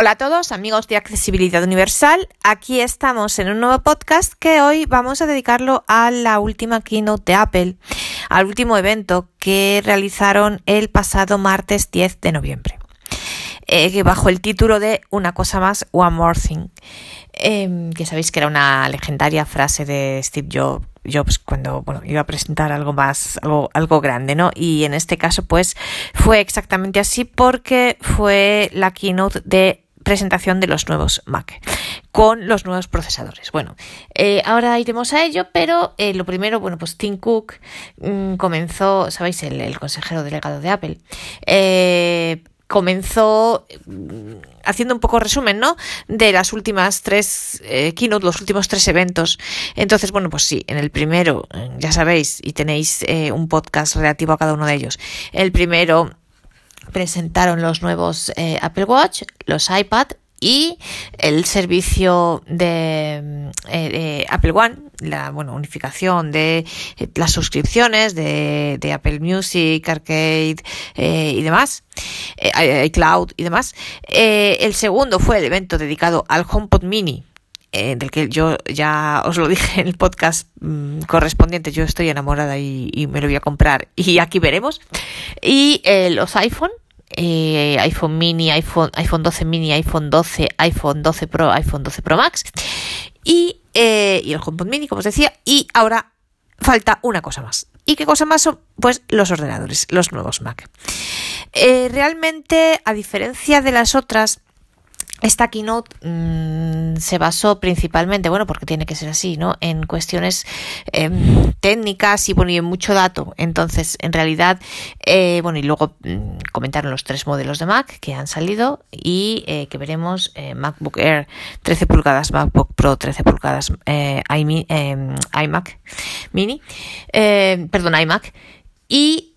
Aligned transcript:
Hola 0.00 0.12
a 0.12 0.16
todos, 0.16 0.52
amigos 0.52 0.86
de 0.86 0.96
Accesibilidad 0.96 1.60
Universal. 1.64 2.28
Aquí 2.44 2.80
estamos 2.80 3.36
en 3.40 3.48
un 3.50 3.58
nuevo 3.58 3.82
podcast 3.82 4.32
que 4.38 4.62
hoy 4.62 4.86
vamos 4.86 5.20
a 5.20 5.26
dedicarlo 5.26 5.82
a 5.88 6.12
la 6.12 6.38
última 6.38 6.82
keynote 6.82 7.32
de 7.32 7.34
Apple, 7.34 7.76
al 8.30 8.46
último 8.46 8.76
evento 8.76 9.28
que 9.40 9.82
realizaron 9.84 10.62
el 10.66 10.88
pasado 10.88 11.36
martes 11.36 11.90
10 11.90 12.20
de 12.20 12.30
noviembre, 12.30 12.78
eh, 13.66 14.04
bajo 14.04 14.28
el 14.28 14.40
título 14.40 14.78
de 14.78 15.00
Una 15.10 15.32
cosa 15.32 15.58
más, 15.58 15.84
One 15.90 16.14
More 16.14 16.38
Thing, 16.38 16.68
em, 17.32 17.90
que 17.92 18.06
sabéis 18.06 18.30
que 18.30 18.38
era 18.38 18.46
una 18.46 18.88
legendaria 18.88 19.44
frase 19.46 19.84
de 19.84 20.20
Steve 20.22 20.46
Jobs 21.04 21.40
cuando 21.40 21.84
iba 22.04 22.20
a 22.20 22.26
presentar 22.26 22.70
algo 22.70 22.92
más, 22.92 23.40
algo, 23.42 23.68
algo 23.74 24.00
grande, 24.00 24.36
¿no? 24.36 24.52
Y 24.54 24.84
en 24.84 24.94
este 24.94 25.18
caso, 25.18 25.44
pues, 25.44 25.76
fue 26.14 26.38
exactamente 26.38 27.00
así 27.00 27.24
porque 27.24 27.98
fue 28.00 28.70
la 28.72 28.92
keynote 28.92 29.40
de 29.44 29.87
presentación 30.08 30.58
de 30.58 30.66
los 30.66 30.88
nuevos 30.88 31.20
Mac 31.26 31.60
con 32.12 32.48
los 32.48 32.64
nuevos 32.64 32.88
procesadores. 32.88 33.52
Bueno, 33.52 33.76
eh, 34.14 34.40
ahora 34.46 34.78
iremos 34.78 35.12
a 35.12 35.22
ello, 35.22 35.48
pero 35.52 35.92
eh, 35.98 36.14
lo 36.14 36.24
primero, 36.24 36.60
bueno, 36.60 36.78
pues 36.78 36.96
Tim 36.96 37.18
Cook 37.18 37.56
mm, 37.98 38.36
comenzó, 38.36 39.10
sabéis, 39.10 39.42
el, 39.42 39.78
consejero 39.78 40.22
delegado 40.22 40.62
de 40.62 40.70
Apple, 40.70 40.98
eh, 41.44 42.42
comenzó 42.68 43.66
mm, 43.84 44.36
haciendo 44.64 44.94
un 44.94 45.00
poco 45.00 45.20
resumen, 45.20 45.58
¿no? 45.58 45.76
De 46.06 46.32
las 46.32 46.54
últimas 46.54 47.02
tres 47.02 47.62
keynote, 47.94 48.24
los 48.24 48.40
últimos 48.40 48.66
tres 48.66 48.88
eventos. 48.88 49.38
Entonces, 49.76 50.10
bueno, 50.10 50.30
pues 50.30 50.44
sí, 50.44 50.64
en 50.68 50.78
el 50.78 50.90
primero, 50.90 51.46
ya 51.76 51.92
sabéis, 51.92 52.40
y 52.42 52.54
tenéis 52.54 53.04
un 53.30 53.46
podcast 53.48 53.96
relativo 53.96 54.32
a 54.32 54.38
cada 54.38 54.54
uno 54.54 54.64
de 54.64 54.72
ellos. 54.72 54.98
El 55.32 55.52
primero 55.52 56.16
presentaron 56.92 57.62
los 57.62 57.82
nuevos 57.82 58.32
eh, 58.36 58.58
Apple 58.60 58.84
Watch, 58.84 59.22
los 59.46 59.70
iPad 59.70 60.08
y 60.40 60.78
el 61.18 61.44
servicio 61.44 62.42
de, 62.46 63.50
eh, 63.68 64.24
Apple 64.28 64.52
One, 64.52 64.76
la 65.00 65.30
bueno, 65.30 65.54
unificación 65.54 66.30
de 66.30 66.64
eh, 66.96 67.08
las 67.16 67.32
suscripciones 67.32 68.14
de, 68.14 68.92
Apple 68.92 69.20
Music, 69.20 69.88
Arcade 69.88 70.56
y 70.96 71.42
demás, 71.42 71.84
iCloud 72.84 73.32
y 73.36 73.42
demás. 73.42 73.74
el 74.08 74.74
segundo 74.74 75.18
fue 75.18 75.38
el 75.38 75.44
evento 75.44 75.76
dedicado 75.76 76.24
al 76.28 76.46
HomePod 76.48 76.84
Mini, 76.84 77.24
eh, 77.70 77.96
del 77.96 78.10
que 78.10 78.30
yo 78.30 78.56
ya 78.64 79.22
os 79.26 79.36
lo 79.36 79.46
dije 79.46 79.82
en 79.82 79.88
el 79.88 79.94
podcast 79.94 80.48
mm, 80.60 81.00
correspondiente, 81.00 81.70
yo 81.70 81.84
estoy 81.84 82.08
enamorada 82.08 82.56
y, 82.56 83.06
me 83.10 83.20
lo 83.20 83.26
voy 83.26 83.36
a 83.36 83.40
comprar 83.40 83.88
y 83.94 84.18
aquí 84.20 84.38
veremos. 84.38 84.80
Y 85.42 85.82
los 86.10 86.34
iPhone, 86.36 86.70
eh, 87.20 87.76
iPhone 87.80 88.16
mini, 88.16 88.50
iPhone, 88.50 88.90
iPhone 88.94 89.22
12 89.22 89.44
mini, 89.44 89.72
iPhone 89.72 90.08
12, 90.08 90.48
iPhone 90.58 91.02
12 91.02 91.26
Pro, 91.26 91.50
iPhone 91.50 91.82
12 91.82 92.02
Pro 92.02 92.16
Max 92.16 92.44
y, 93.24 93.60
y 93.74 94.32
el 94.32 94.40
HomePod 94.44 94.68
mini, 94.68 94.86
como 94.86 95.00
os 95.00 95.04
decía, 95.04 95.32
y 95.44 95.66
ahora 95.74 96.12
falta 96.58 96.98
una 97.02 97.20
cosa 97.20 97.42
más. 97.42 97.66
¿Y 97.84 97.96
qué 97.96 98.06
cosa 98.06 98.24
más 98.24 98.42
son? 98.42 98.60
Pues 98.80 99.02
los 99.08 99.30
ordenadores, 99.30 99.86
los 99.90 100.12
nuevos 100.12 100.42
Mac. 100.42 100.70
realmente, 101.52 102.80
a 102.84 102.92
diferencia 102.92 103.62
de 103.62 103.72
las 103.72 103.94
otras, 103.94 104.40
esta 105.20 105.48
keynote 105.48 105.96
mm, 106.06 106.96
se 106.96 107.18
basó 107.18 107.58
principalmente, 107.60 108.28
bueno, 108.28 108.46
porque 108.46 108.66
tiene 108.66 108.86
que 108.86 108.94
ser 108.94 109.08
así, 109.08 109.36
¿no? 109.36 109.56
En 109.60 109.84
cuestiones 109.86 110.46
em, 110.92 111.52
técnicas 111.60 112.28
y, 112.28 112.34
bueno, 112.34 112.52
y 112.52 112.56
en 112.56 112.64
mucho 112.64 112.94
dato. 112.94 113.34
Entonces, 113.36 113.96
en 114.00 114.12
realidad, 114.12 114.60
eh, 115.04 115.40
bueno, 115.42 115.58
y 115.58 115.62
luego 115.62 115.94
mm, 116.04 116.38
comentaron 116.52 116.90
los 116.90 117.04
tres 117.04 117.26
modelos 117.26 117.58
de 117.58 117.66
Mac 117.66 117.98
que 118.00 118.14
han 118.14 118.26
salido 118.26 118.84
y 118.92 119.44
eh, 119.46 119.66
que 119.68 119.78
veremos 119.78 120.32
eh, 120.34 120.54
MacBook 120.54 120.98
Air 120.98 121.26
13 121.62 121.86
pulgadas, 121.86 122.32
MacBook 122.32 122.74
Pro 122.74 122.96
13 122.96 123.24
pulgadas, 123.24 123.72
em, 123.86 125.14
iMac 125.34 125.78
Mini, 126.32 126.62
perdón, 127.70 127.94
iMac 128.00 128.32
y, 128.88 129.32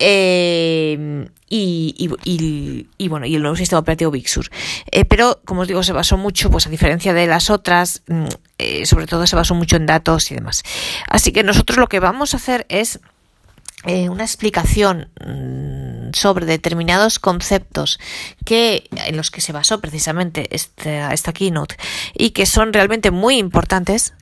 eh, 1.51 1.94
y, 2.23 2.88
y, 2.97 3.07
bueno, 3.09 3.25
y 3.25 3.35
el 3.35 3.41
nuevo 3.41 3.57
sistema 3.57 3.79
operativo 3.79 4.09
Big 4.09 4.29
Sur. 4.29 4.50
Eh, 4.91 5.03
pero, 5.06 5.41
como 5.45 5.62
os 5.62 5.67
digo, 5.67 5.84
se 5.84 5.91
basó 5.91 6.17
mucho, 6.17 6.50
pues 6.50 6.66
a 6.66 6.69
diferencia 6.69 7.13
de 7.13 7.28
las 7.28 7.50
otras, 7.50 8.03
mm, 8.07 8.25
eh, 8.57 8.85
sobre 8.85 9.06
todo 9.06 9.28
se 9.28 9.35
basó 9.35 9.53
mucho 9.53 9.75
en 9.75 9.85
datos 9.85 10.31
y 10.31 10.35
demás. 10.35 10.63
Así 11.07 11.34
que 11.34 11.44
nosotros 11.44 11.78
lo 11.78 11.88
que 11.88 12.00
vamos 12.00 12.34
a 12.34 12.38
hacer 12.38 12.66
es 12.69 13.00
una 13.84 14.23
explicación 14.23 15.09
mm, 15.25 16.13
sobre 16.13 16.45
determinados 16.45 17.17
conceptos 17.17 18.00
que 18.45 18.88
en 18.91 19.17
los 19.17 19.31
que 19.31 19.41
se 19.41 19.53
basó 19.53 19.81
precisamente 19.81 20.56
esta, 20.56 21.11
esta 21.13 21.34
keynote 21.34 21.78
y 22.13 22.29
que 22.29 22.45
son 22.45 22.73
realmente 22.73 23.09
muy 23.09 23.40
importantes 23.40 24.13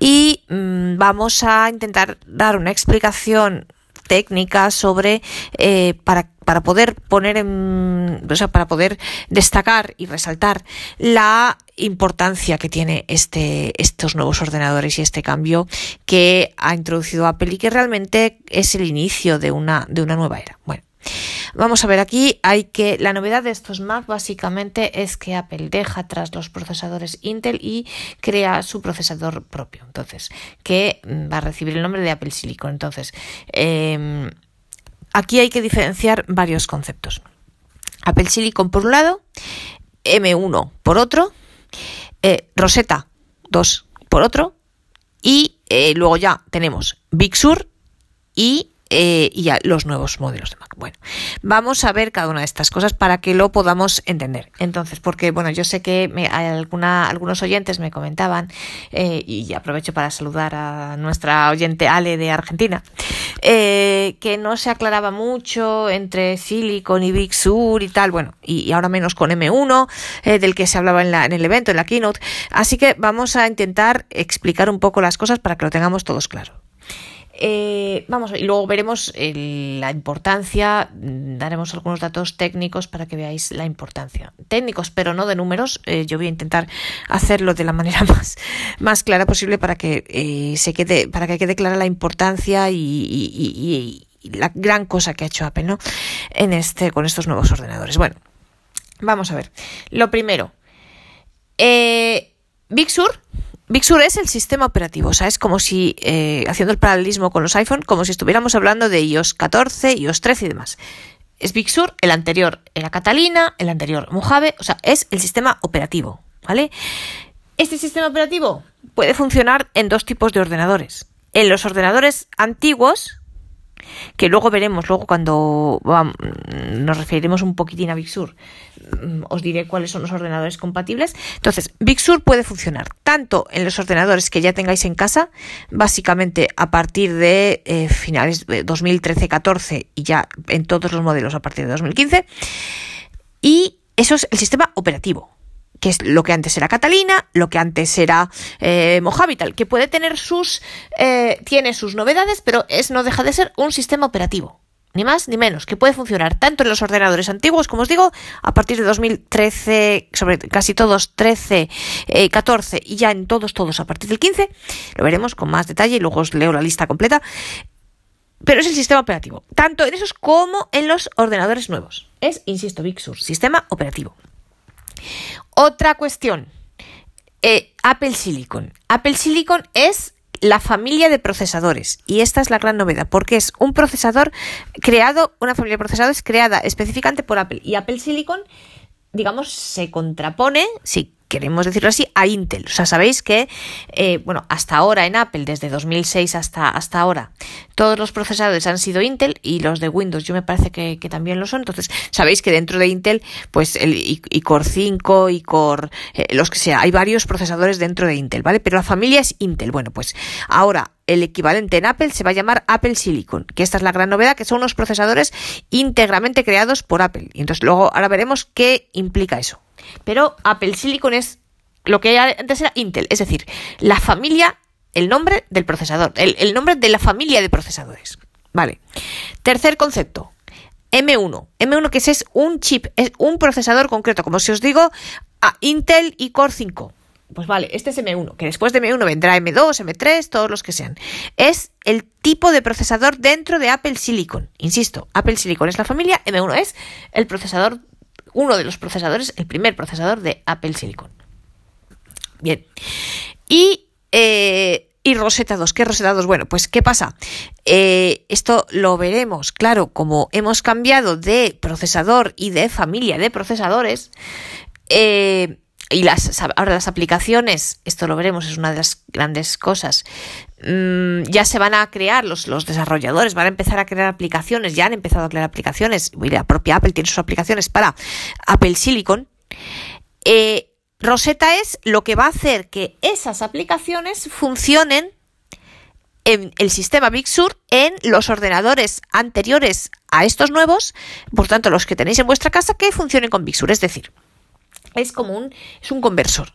y 0.00 0.44
mm, 0.48 0.98
vamos 0.98 1.42
a 1.42 1.68
intentar 1.68 2.18
dar 2.28 2.56
una 2.56 2.70
explicación 2.70 3.66
técnicas 4.08 4.74
sobre 4.74 5.22
eh, 5.58 5.94
para, 6.02 6.30
para 6.44 6.62
poder 6.62 6.96
poner 6.96 7.36
en, 7.36 8.26
o 8.28 8.36
sea, 8.36 8.48
para 8.48 8.66
poder 8.66 8.98
destacar 9.28 9.94
y 9.96 10.06
resaltar 10.06 10.64
la 10.98 11.58
importancia 11.76 12.58
que 12.58 12.68
tiene 12.68 13.04
este, 13.06 13.72
estos 13.80 14.16
nuevos 14.16 14.42
ordenadores 14.42 14.98
y 14.98 15.02
este 15.02 15.22
cambio 15.22 15.68
que 16.06 16.54
ha 16.56 16.74
introducido 16.74 17.26
Apple 17.26 17.52
y 17.52 17.58
que 17.58 17.70
realmente 17.70 18.38
es 18.48 18.74
el 18.74 18.84
inicio 18.84 19.38
de 19.38 19.52
una, 19.52 19.86
de 19.88 20.02
una 20.02 20.16
nueva 20.16 20.38
era. 20.38 20.58
Bueno. 20.64 20.87
Vamos 21.54 21.84
a 21.84 21.86
ver 21.86 21.98
aquí, 21.98 22.40
hay 22.42 22.64
que 22.64 22.98
la 22.98 23.12
novedad 23.12 23.42
de 23.42 23.50
estos 23.50 23.80
Mac 23.80 24.06
básicamente 24.06 25.02
es 25.02 25.16
que 25.16 25.34
Apple 25.34 25.68
deja 25.70 26.02
atrás 26.02 26.34
los 26.34 26.50
procesadores 26.50 27.18
Intel 27.22 27.58
y 27.62 27.86
crea 28.20 28.62
su 28.62 28.82
procesador 28.82 29.44
propio, 29.44 29.82
entonces 29.86 30.28
que 30.62 31.00
mm, 31.04 31.32
va 31.32 31.38
a 31.38 31.40
recibir 31.40 31.76
el 31.76 31.82
nombre 31.82 32.02
de 32.02 32.10
Apple 32.10 32.30
Silicon. 32.30 32.70
Entonces, 32.70 33.12
em, 33.52 34.30
aquí 35.12 35.40
hay 35.40 35.50
que 35.50 35.62
diferenciar 35.62 36.24
varios 36.28 36.66
conceptos. 36.66 37.22
Apple 38.04 38.28
Silicon 38.28 38.70
por 38.70 38.84
un 38.84 38.92
lado, 38.92 39.22
M1 40.04 40.72
por 40.82 40.98
otro, 40.98 41.32
eh, 42.22 42.50
Rosetta 42.56 43.08
2 43.50 43.86
por 44.08 44.22
otro 44.22 44.56
y 45.22 45.58
eh, 45.68 45.94
luego 45.94 46.16
ya 46.16 46.44
tenemos 46.50 47.02
Big 47.10 47.36
Sur 47.36 47.68
y 48.34 48.70
eh, 48.90 49.30
y 49.34 49.50
a 49.50 49.58
los 49.62 49.84
nuevos 49.84 50.18
modelos 50.18 50.50
de 50.50 50.56
Mac. 50.56 50.74
Bueno, 50.76 50.96
vamos 51.42 51.84
a 51.84 51.92
ver 51.92 52.10
cada 52.10 52.28
una 52.28 52.40
de 52.40 52.44
estas 52.46 52.70
cosas 52.70 52.94
para 52.94 53.18
que 53.20 53.34
lo 53.34 53.52
podamos 53.52 54.02
entender. 54.06 54.50
Entonces, 54.58 55.00
porque 55.00 55.30
bueno, 55.30 55.50
yo 55.50 55.64
sé 55.64 55.82
que 55.82 56.08
me, 56.12 56.26
alguna, 56.26 57.08
algunos 57.08 57.42
oyentes 57.42 57.78
me 57.80 57.90
comentaban, 57.90 58.48
eh, 58.92 59.22
y 59.26 59.52
aprovecho 59.52 59.92
para 59.92 60.10
saludar 60.10 60.54
a 60.54 60.96
nuestra 60.96 61.50
oyente 61.50 61.88
Ale 61.88 62.16
de 62.16 62.30
Argentina, 62.30 62.82
eh, 63.42 64.16
que 64.20 64.38
no 64.38 64.56
se 64.56 64.70
aclaraba 64.70 65.10
mucho 65.10 65.90
entre 65.90 66.36
Silicon 66.38 67.02
y 67.02 67.12
Big 67.12 67.34
Sur 67.34 67.82
y 67.82 67.88
tal, 67.88 68.10
bueno, 68.10 68.34
y, 68.42 68.72
ahora 68.72 68.88
menos 68.88 69.14
con 69.14 69.30
M1, 69.30 69.88
del 70.24 70.54
que 70.54 70.66
se 70.66 70.78
hablaba 70.78 71.02
en, 71.02 71.10
la, 71.10 71.26
en 71.26 71.32
el 71.32 71.44
evento, 71.44 71.70
en 71.70 71.76
la 71.76 71.84
keynote. 71.84 72.20
Así 72.50 72.78
que 72.78 72.94
vamos 72.98 73.36
a 73.36 73.46
intentar 73.46 74.06
explicar 74.10 74.70
un 74.70 74.80
poco 74.80 75.00
las 75.00 75.18
cosas 75.18 75.38
para 75.38 75.56
que 75.56 75.66
lo 75.66 75.70
tengamos 75.70 76.04
todos 76.04 76.28
claro. 76.28 76.57
Eh, 77.40 78.04
vamos, 78.08 78.32
y 78.34 78.42
luego 78.42 78.66
veremos 78.66 79.12
la 79.14 79.90
importancia, 79.92 80.90
daremos 80.92 81.72
algunos 81.72 82.00
datos 82.00 82.36
técnicos 82.36 82.88
para 82.88 83.06
que 83.06 83.14
veáis 83.14 83.52
la 83.52 83.64
importancia. 83.64 84.32
Técnicos, 84.48 84.90
pero 84.90 85.14
no 85.14 85.24
de 85.24 85.36
números. 85.36 85.80
Eh, 85.86 86.04
yo 86.04 86.18
voy 86.18 86.26
a 86.26 86.30
intentar 86.30 86.66
hacerlo 87.08 87.54
de 87.54 87.62
la 87.62 87.72
manera 87.72 88.02
más, 88.08 88.36
más 88.80 89.04
clara 89.04 89.24
posible 89.24 89.56
para 89.56 89.76
que 89.76 90.04
eh, 90.08 90.56
se 90.56 90.72
quede, 90.72 91.06
para 91.06 91.28
que 91.28 91.38
quede 91.38 91.54
clara 91.54 91.76
la 91.76 91.86
importancia 91.86 92.70
y, 92.70 94.04
la 94.32 94.50
gran 94.52 94.84
cosa 94.84 95.14
que 95.14 95.24
ha 95.24 95.28
hecho 95.28 95.46
Apple, 95.46 95.62
¿no? 95.62 95.78
En 96.30 96.52
este, 96.52 96.90
con 96.90 97.06
estos 97.06 97.28
nuevos 97.28 97.52
ordenadores. 97.52 97.96
Bueno, 97.96 98.16
vamos 99.00 99.30
a 99.30 99.36
ver. 99.36 99.52
Lo 99.90 100.10
primero, 100.10 100.50
Big 101.56 102.90
Sur 102.90 103.20
Big 103.68 103.82
es 104.02 104.16
el 104.16 104.28
sistema 104.28 104.64
operativo, 104.64 105.10
o 105.10 105.12
sea, 105.12 105.26
es 105.26 105.38
como 105.38 105.58
si, 105.58 105.94
eh, 106.00 106.44
haciendo 106.48 106.72
el 106.72 106.78
paralelismo 106.78 107.30
con 107.30 107.42
los 107.42 107.54
iPhone, 107.54 107.82
como 107.82 108.04
si 108.04 108.12
estuviéramos 108.12 108.54
hablando 108.54 108.88
de 108.88 109.02
iOS 109.02 109.34
14, 109.34 109.94
iOS 109.94 110.20
13 110.22 110.46
y 110.46 110.48
demás. 110.48 110.78
Es 111.38 111.52
Big 111.52 111.68
el 112.00 112.10
anterior 112.10 112.60
era 112.74 112.90
Catalina, 112.90 113.54
el 113.58 113.68
anterior 113.68 114.10
Mojave, 114.10 114.54
o 114.58 114.64
sea, 114.64 114.78
es 114.82 115.06
el 115.10 115.20
sistema 115.20 115.58
operativo, 115.60 116.20
¿vale? 116.46 116.70
Este 117.58 117.76
sistema 117.76 118.06
operativo 118.06 118.64
puede 118.94 119.14
funcionar 119.14 119.68
en 119.74 119.88
dos 119.88 120.04
tipos 120.04 120.32
de 120.32 120.40
ordenadores. 120.40 121.06
En 121.34 121.48
los 121.48 121.66
ordenadores 121.66 122.28
antiguos, 122.36 123.17
que 124.16 124.28
luego 124.28 124.50
veremos, 124.50 124.88
luego 124.88 125.06
cuando 125.06 125.80
nos 125.84 126.98
referiremos 126.98 127.42
un 127.42 127.54
poquitín 127.54 127.90
a 127.90 127.94
Big 127.94 128.08
Sur, 128.08 128.36
mm, 129.02 129.24
os 129.28 129.42
diré 129.42 129.66
cuáles 129.66 129.90
son 129.90 130.02
los 130.02 130.12
ordenadores 130.12 130.58
compatibles. 130.58 131.14
Entonces, 131.36 131.70
Big 131.78 132.00
Sur 132.00 132.22
puede 132.22 132.44
funcionar 132.44 132.88
tanto 133.02 133.46
en 133.50 133.64
los 133.64 133.78
ordenadores 133.78 134.30
que 134.30 134.40
ya 134.40 134.52
tengáis 134.52 134.84
en 134.84 134.94
casa, 134.94 135.30
básicamente 135.70 136.48
a 136.56 136.70
partir 136.70 137.14
de 137.14 137.62
eh, 137.64 137.88
finales 137.88 138.46
de 138.46 138.64
2013-14 138.64 139.86
y 139.94 140.02
ya 140.02 140.28
en 140.48 140.64
todos 140.64 140.92
los 140.92 141.02
modelos 141.02 141.34
a 141.34 141.40
partir 141.40 141.64
de 141.66 141.72
2015, 141.72 142.26
y 143.40 143.78
eso 143.96 144.14
es 144.14 144.28
el 144.30 144.38
sistema 144.38 144.72
operativo. 144.74 145.37
Que 145.80 145.88
es 145.90 146.02
lo 146.02 146.22
que 146.22 146.32
antes 146.32 146.56
era 146.56 146.68
Catalina, 146.68 147.28
lo 147.32 147.48
que 147.50 147.58
antes 147.58 147.96
era 147.98 148.30
eh, 148.60 149.00
Mojave 149.02 149.34
y 149.34 149.36
tal, 149.36 149.54
que 149.54 149.66
puede 149.66 149.88
tener 149.88 150.18
sus, 150.18 150.62
eh, 150.98 151.40
tiene 151.44 151.74
sus 151.74 151.94
novedades, 151.94 152.40
pero 152.40 152.64
es, 152.68 152.90
no 152.90 153.04
deja 153.04 153.22
de 153.22 153.32
ser 153.32 153.52
un 153.56 153.72
sistema 153.72 154.06
operativo. 154.06 154.60
Ni 154.94 155.04
más 155.04 155.28
ni 155.28 155.36
menos, 155.36 155.66
que 155.66 155.76
puede 155.76 155.92
funcionar 155.92 156.38
tanto 156.38 156.62
en 156.62 156.70
los 156.70 156.82
ordenadores 156.82 157.28
antiguos, 157.28 157.68
como 157.68 157.82
os 157.82 157.88
digo, 157.88 158.10
a 158.42 158.54
partir 158.54 158.78
de 158.78 158.84
2013, 158.84 160.08
sobre 160.12 160.38
casi 160.38 160.74
todos 160.74 161.14
13, 161.14 161.68
14 162.30 162.76
eh, 162.78 162.80
y 162.84 162.96
ya 162.96 163.10
en 163.10 163.26
todos, 163.26 163.52
todos 163.52 163.80
a 163.80 163.84
partir 163.84 164.08
del 164.08 164.18
15, 164.18 164.48
lo 164.96 165.04
veremos 165.04 165.34
con 165.34 165.50
más 165.50 165.66
detalle 165.66 165.96
y 165.96 166.00
luego 166.00 166.20
os 166.20 166.32
leo 166.34 166.52
la 166.52 166.62
lista 166.62 166.86
completa. 166.86 167.22
Pero 168.44 168.60
es 168.60 168.66
el 168.66 168.74
sistema 168.74 169.00
operativo, 169.00 169.44
tanto 169.54 169.84
en 169.84 169.94
esos 169.94 170.14
como 170.14 170.68
en 170.72 170.88
los 170.88 171.10
ordenadores 171.16 171.68
nuevos. 171.68 172.08
Es, 172.20 172.42
insisto, 172.46 172.82
Big 172.82 172.98
Sur, 172.98 173.18
sistema 173.20 173.66
operativo. 173.68 174.16
Otra 175.54 175.94
cuestión. 175.94 176.48
Eh, 177.42 177.74
Apple 177.82 178.14
Silicon. 178.14 178.72
Apple 178.88 179.14
Silicon 179.14 179.62
es 179.74 180.14
la 180.40 180.60
familia 180.60 181.08
de 181.08 181.18
procesadores. 181.18 181.98
Y 182.06 182.20
esta 182.20 182.40
es 182.40 182.50
la 182.50 182.58
gran 182.58 182.76
novedad, 182.76 183.08
porque 183.08 183.36
es 183.36 183.52
un 183.58 183.72
procesador 183.72 184.32
creado, 184.80 185.32
una 185.40 185.54
familia 185.54 185.74
de 185.74 185.78
procesadores 185.78 186.22
creada 186.22 186.58
específicamente 186.58 187.22
por 187.22 187.38
Apple. 187.38 187.60
Y 187.62 187.74
Apple 187.74 187.98
Silicon, 187.98 188.40
digamos, 189.12 189.52
se 189.52 189.90
contrapone, 189.90 190.66
sí, 190.82 191.14
queremos 191.28 191.66
decirlo 191.66 191.90
así, 191.90 192.08
a 192.14 192.26
Intel. 192.26 192.64
O 192.66 192.70
sea, 192.70 192.86
sabéis 192.86 193.22
que, 193.22 193.48
eh, 193.92 194.18
bueno, 194.24 194.44
hasta 194.48 194.76
ahora 194.76 195.06
en 195.06 195.16
Apple, 195.16 195.44
desde 195.44 195.68
2006 195.68 196.34
hasta, 196.34 196.68
hasta 196.68 197.00
ahora, 197.00 197.30
todos 197.74 197.98
los 197.98 198.12
procesadores 198.12 198.66
han 198.66 198.78
sido 198.78 199.02
Intel 199.02 199.38
y 199.42 199.60
los 199.60 199.80
de 199.80 199.88
Windows 199.88 200.24
yo 200.24 200.34
me 200.34 200.42
parece 200.42 200.70
que, 200.70 200.98
también 201.08 201.38
lo 201.40 201.46
son. 201.46 201.60
Entonces, 201.60 201.90
sabéis 202.10 202.42
que 202.42 202.50
dentro 202.50 202.78
de 202.78 202.88
Intel, 202.88 203.22
pues 203.50 203.76
el 203.76 203.94
iCore 203.96 204.64
5, 204.64 205.28
iCore, 205.30 205.88
eh, 206.14 206.34
los 206.34 206.50
que 206.50 206.58
sea, 206.58 206.80
hay 206.80 206.90
varios 206.90 207.26
procesadores 207.26 207.78
dentro 207.78 208.06
de 208.06 208.14
Intel, 208.14 208.42
¿vale? 208.42 208.60
Pero 208.60 208.76
la 208.76 208.82
familia 208.82 209.20
es 209.20 209.34
Intel. 209.38 209.70
Bueno, 209.70 209.90
pues 209.90 210.14
ahora 210.48 210.92
el 211.06 211.22
equivalente 211.22 211.78
en 211.78 211.86
Apple 211.86 212.10
se 212.10 212.24
va 212.24 212.30
a 212.30 212.34
llamar 212.34 212.64
Apple 212.66 212.94
Silicon, 212.94 213.46
que 213.54 213.62
esta 213.62 213.78
es 213.78 213.82
la 213.82 213.92
gran 213.92 214.10
novedad, 214.10 214.36
que 214.36 214.44
son 214.44 214.58
unos 214.58 214.74
procesadores 214.74 215.32
íntegramente 215.70 216.44
creados 216.44 216.82
por 216.82 217.02
Apple. 217.02 217.30
Y 217.32 217.40
entonces 217.40 217.62
luego 217.62 217.92
ahora 217.94 218.08
veremos 218.08 218.44
qué 218.44 218.90
implica 218.92 219.38
eso. 219.38 219.60
Pero 220.04 220.36
Apple 220.44 220.74
Silicon 220.74 221.14
es 221.14 221.38
lo 221.84 222.00
que 222.00 222.18
antes 222.18 222.60
era 222.60 222.72
Intel, 222.74 223.06
es 223.10 223.18
decir, 223.18 223.46
la 223.78 223.98
familia, 223.98 224.58
el 224.94 225.08
nombre 225.08 225.44
del 225.50 225.64
procesador, 225.64 226.12
el, 226.16 226.54
nombre 226.54 226.76
de 226.76 226.88
la 226.88 226.98
familia 226.98 227.40
de 227.40 227.48
procesadores. 227.48 228.18
Vale. 228.52 228.80
Tercer 229.42 229.76
concepto. 229.76 230.32
M1. 230.90 231.48
M1 231.58 231.90
que 231.90 231.98
es, 231.98 232.24
un 232.32 232.60
chip, 232.60 232.86
es 232.96 233.12
un 233.18 233.38
procesador 233.38 233.88
concreto, 233.88 234.24
como 234.24 234.40
si 234.40 234.52
os 234.52 234.60
digo, 234.60 234.90
a 235.40 235.56
Intel 235.60 236.14
y 236.16 236.30
Core 236.30 236.52
5. 236.52 236.92
Pues 237.34 237.46
vale, 237.46 237.68
este 237.72 237.90
es 237.90 237.98
M1, 237.98 238.36
que 238.36 238.46
después 238.46 238.72
de 238.72 238.80
M1 238.80 239.04
vendrá 239.04 239.36
M2, 239.36 239.84
M3, 239.84 240.28
todos 240.30 240.50
los 240.50 240.62
que 240.62 240.72
sean. 240.72 240.96
Es 241.36 241.72
el 241.84 242.04
tipo 242.04 242.52
de 242.52 242.62
procesador 242.62 243.18
dentro 243.18 243.58
de 243.58 243.68
Apple 243.68 243.96
Silicon. 243.96 244.48
Insisto, 244.56 245.08
Apple 245.12 245.36
Silicon 245.36 245.68
es 245.68 245.76
la 245.76 245.84
familia, 245.84 246.22
M1 246.24 246.58
es 246.58 246.74
el 247.12 247.26
procesador 247.26 247.80
uno 248.32 248.56
de 248.56 248.64
los 248.64 248.78
procesadores, 248.78 249.34
el 249.36 249.46
primer 249.46 249.76
procesador 249.76 250.20
de 250.20 250.42
Apple 250.46 250.74
Silicon. 250.74 251.10
Bien. 252.40 252.66
Y, 253.48 253.86
eh, 254.12 254.88
y 255.02 255.14
Rosetta 255.14 255.56
2. 255.56 255.72
¿Qué 255.72 255.84
Rosetta 255.84 256.14
2? 256.14 256.26
Bueno, 256.26 256.46
pues 256.46 256.68
¿qué 256.68 256.82
pasa? 256.82 257.16
Eh, 257.64 258.24
esto 258.28 258.66
lo 258.70 258.96
veremos, 258.96 259.52
claro, 259.52 259.88
como 259.88 260.28
hemos 260.32 260.62
cambiado 260.62 261.16
de 261.16 261.56
procesador 261.60 262.34
y 262.36 262.50
de 262.50 262.68
familia 262.68 263.18
de 263.18 263.30
procesadores. 263.30 264.10
Eh, 264.88 265.58
y 265.90 266.02
las, 266.02 266.42
ahora 266.56 266.74
las 266.74 266.88
aplicaciones, 266.88 267.80
esto 267.84 268.06
lo 268.06 268.16
veremos, 268.16 268.46
es 268.46 268.58
una 268.58 268.70
de 268.70 268.76
las 268.76 269.04
grandes 269.08 269.56
cosas, 269.56 270.04
mm, 270.62 271.22
ya 271.30 271.44
se 271.44 271.58
van 271.58 271.74
a 271.74 271.90
crear, 271.90 272.24
los, 272.24 272.46
los, 272.46 272.66
desarrolladores 272.66 273.34
van 273.34 273.46
a 273.46 273.48
empezar 273.48 273.78
a 273.78 273.86
crear 273.86 274.08
aplicaciones, 274.08 274.74
ya 274.74 274.86
han 274.86 274.92
empezado 274.92 275.24
a 275.24 275.28
crear 275.28 275.44
aplicaciones, 275.44 276.12
la 276.20 276.44
propia 276.44 276.76
Apple 276.76 276.92
tiene 276.92 277.08
sus 277.08 277.18
aplicaciones 277.18 277.68
para 277.68 277.94
Apple 278.46 278.74
Silicon. 278.74 279.28
Eh, 280.24 280.72
Rosetta 281.00 281.56
es 281.56 281.78
lo 281.84 282.02
que 282.02 282.16
va 282.16 282.26
a 282.26 282.30
hacer 282.30 282.68
que 282.68 282.98
esas 283.02 283.40
aplicaciones 283.42 284.28
funcionen 284.30 285.12
en 286.24 286.52
el 286.58 286.70
sistema 286.70 287.08
Big 287.08 287.26
Sur 287.26 287.58
en 287.70 287.94
los 288.02 288.28
ordenadores 288.28 289.00
anteriores 289.12 289.90
a 290.10 290.24
estos 290.26 290.50
nuevos, 290.50 290.94
por 291.34 291.48
tanto 291.48 291.70
los 291.70 291.86
que 291.86 291.96
tenéis 291.96 292.18
en 292.18 292.26
vuestra 292.26 292.50
casa, 292.50 292.74
que 292.74 292.92
funcionen 292.92 293.30
con 293.30 293.44
Big 293.44 293.56
Sur. 293.56 293.70
Es 293.70 293.80
decir, 293.80 294.12
es 294.94 295.12
como 295.12 295.36
un, 295.38 295.54
es 295.80 295.90
un 295.90 296.00
conversor. 296.00 296.52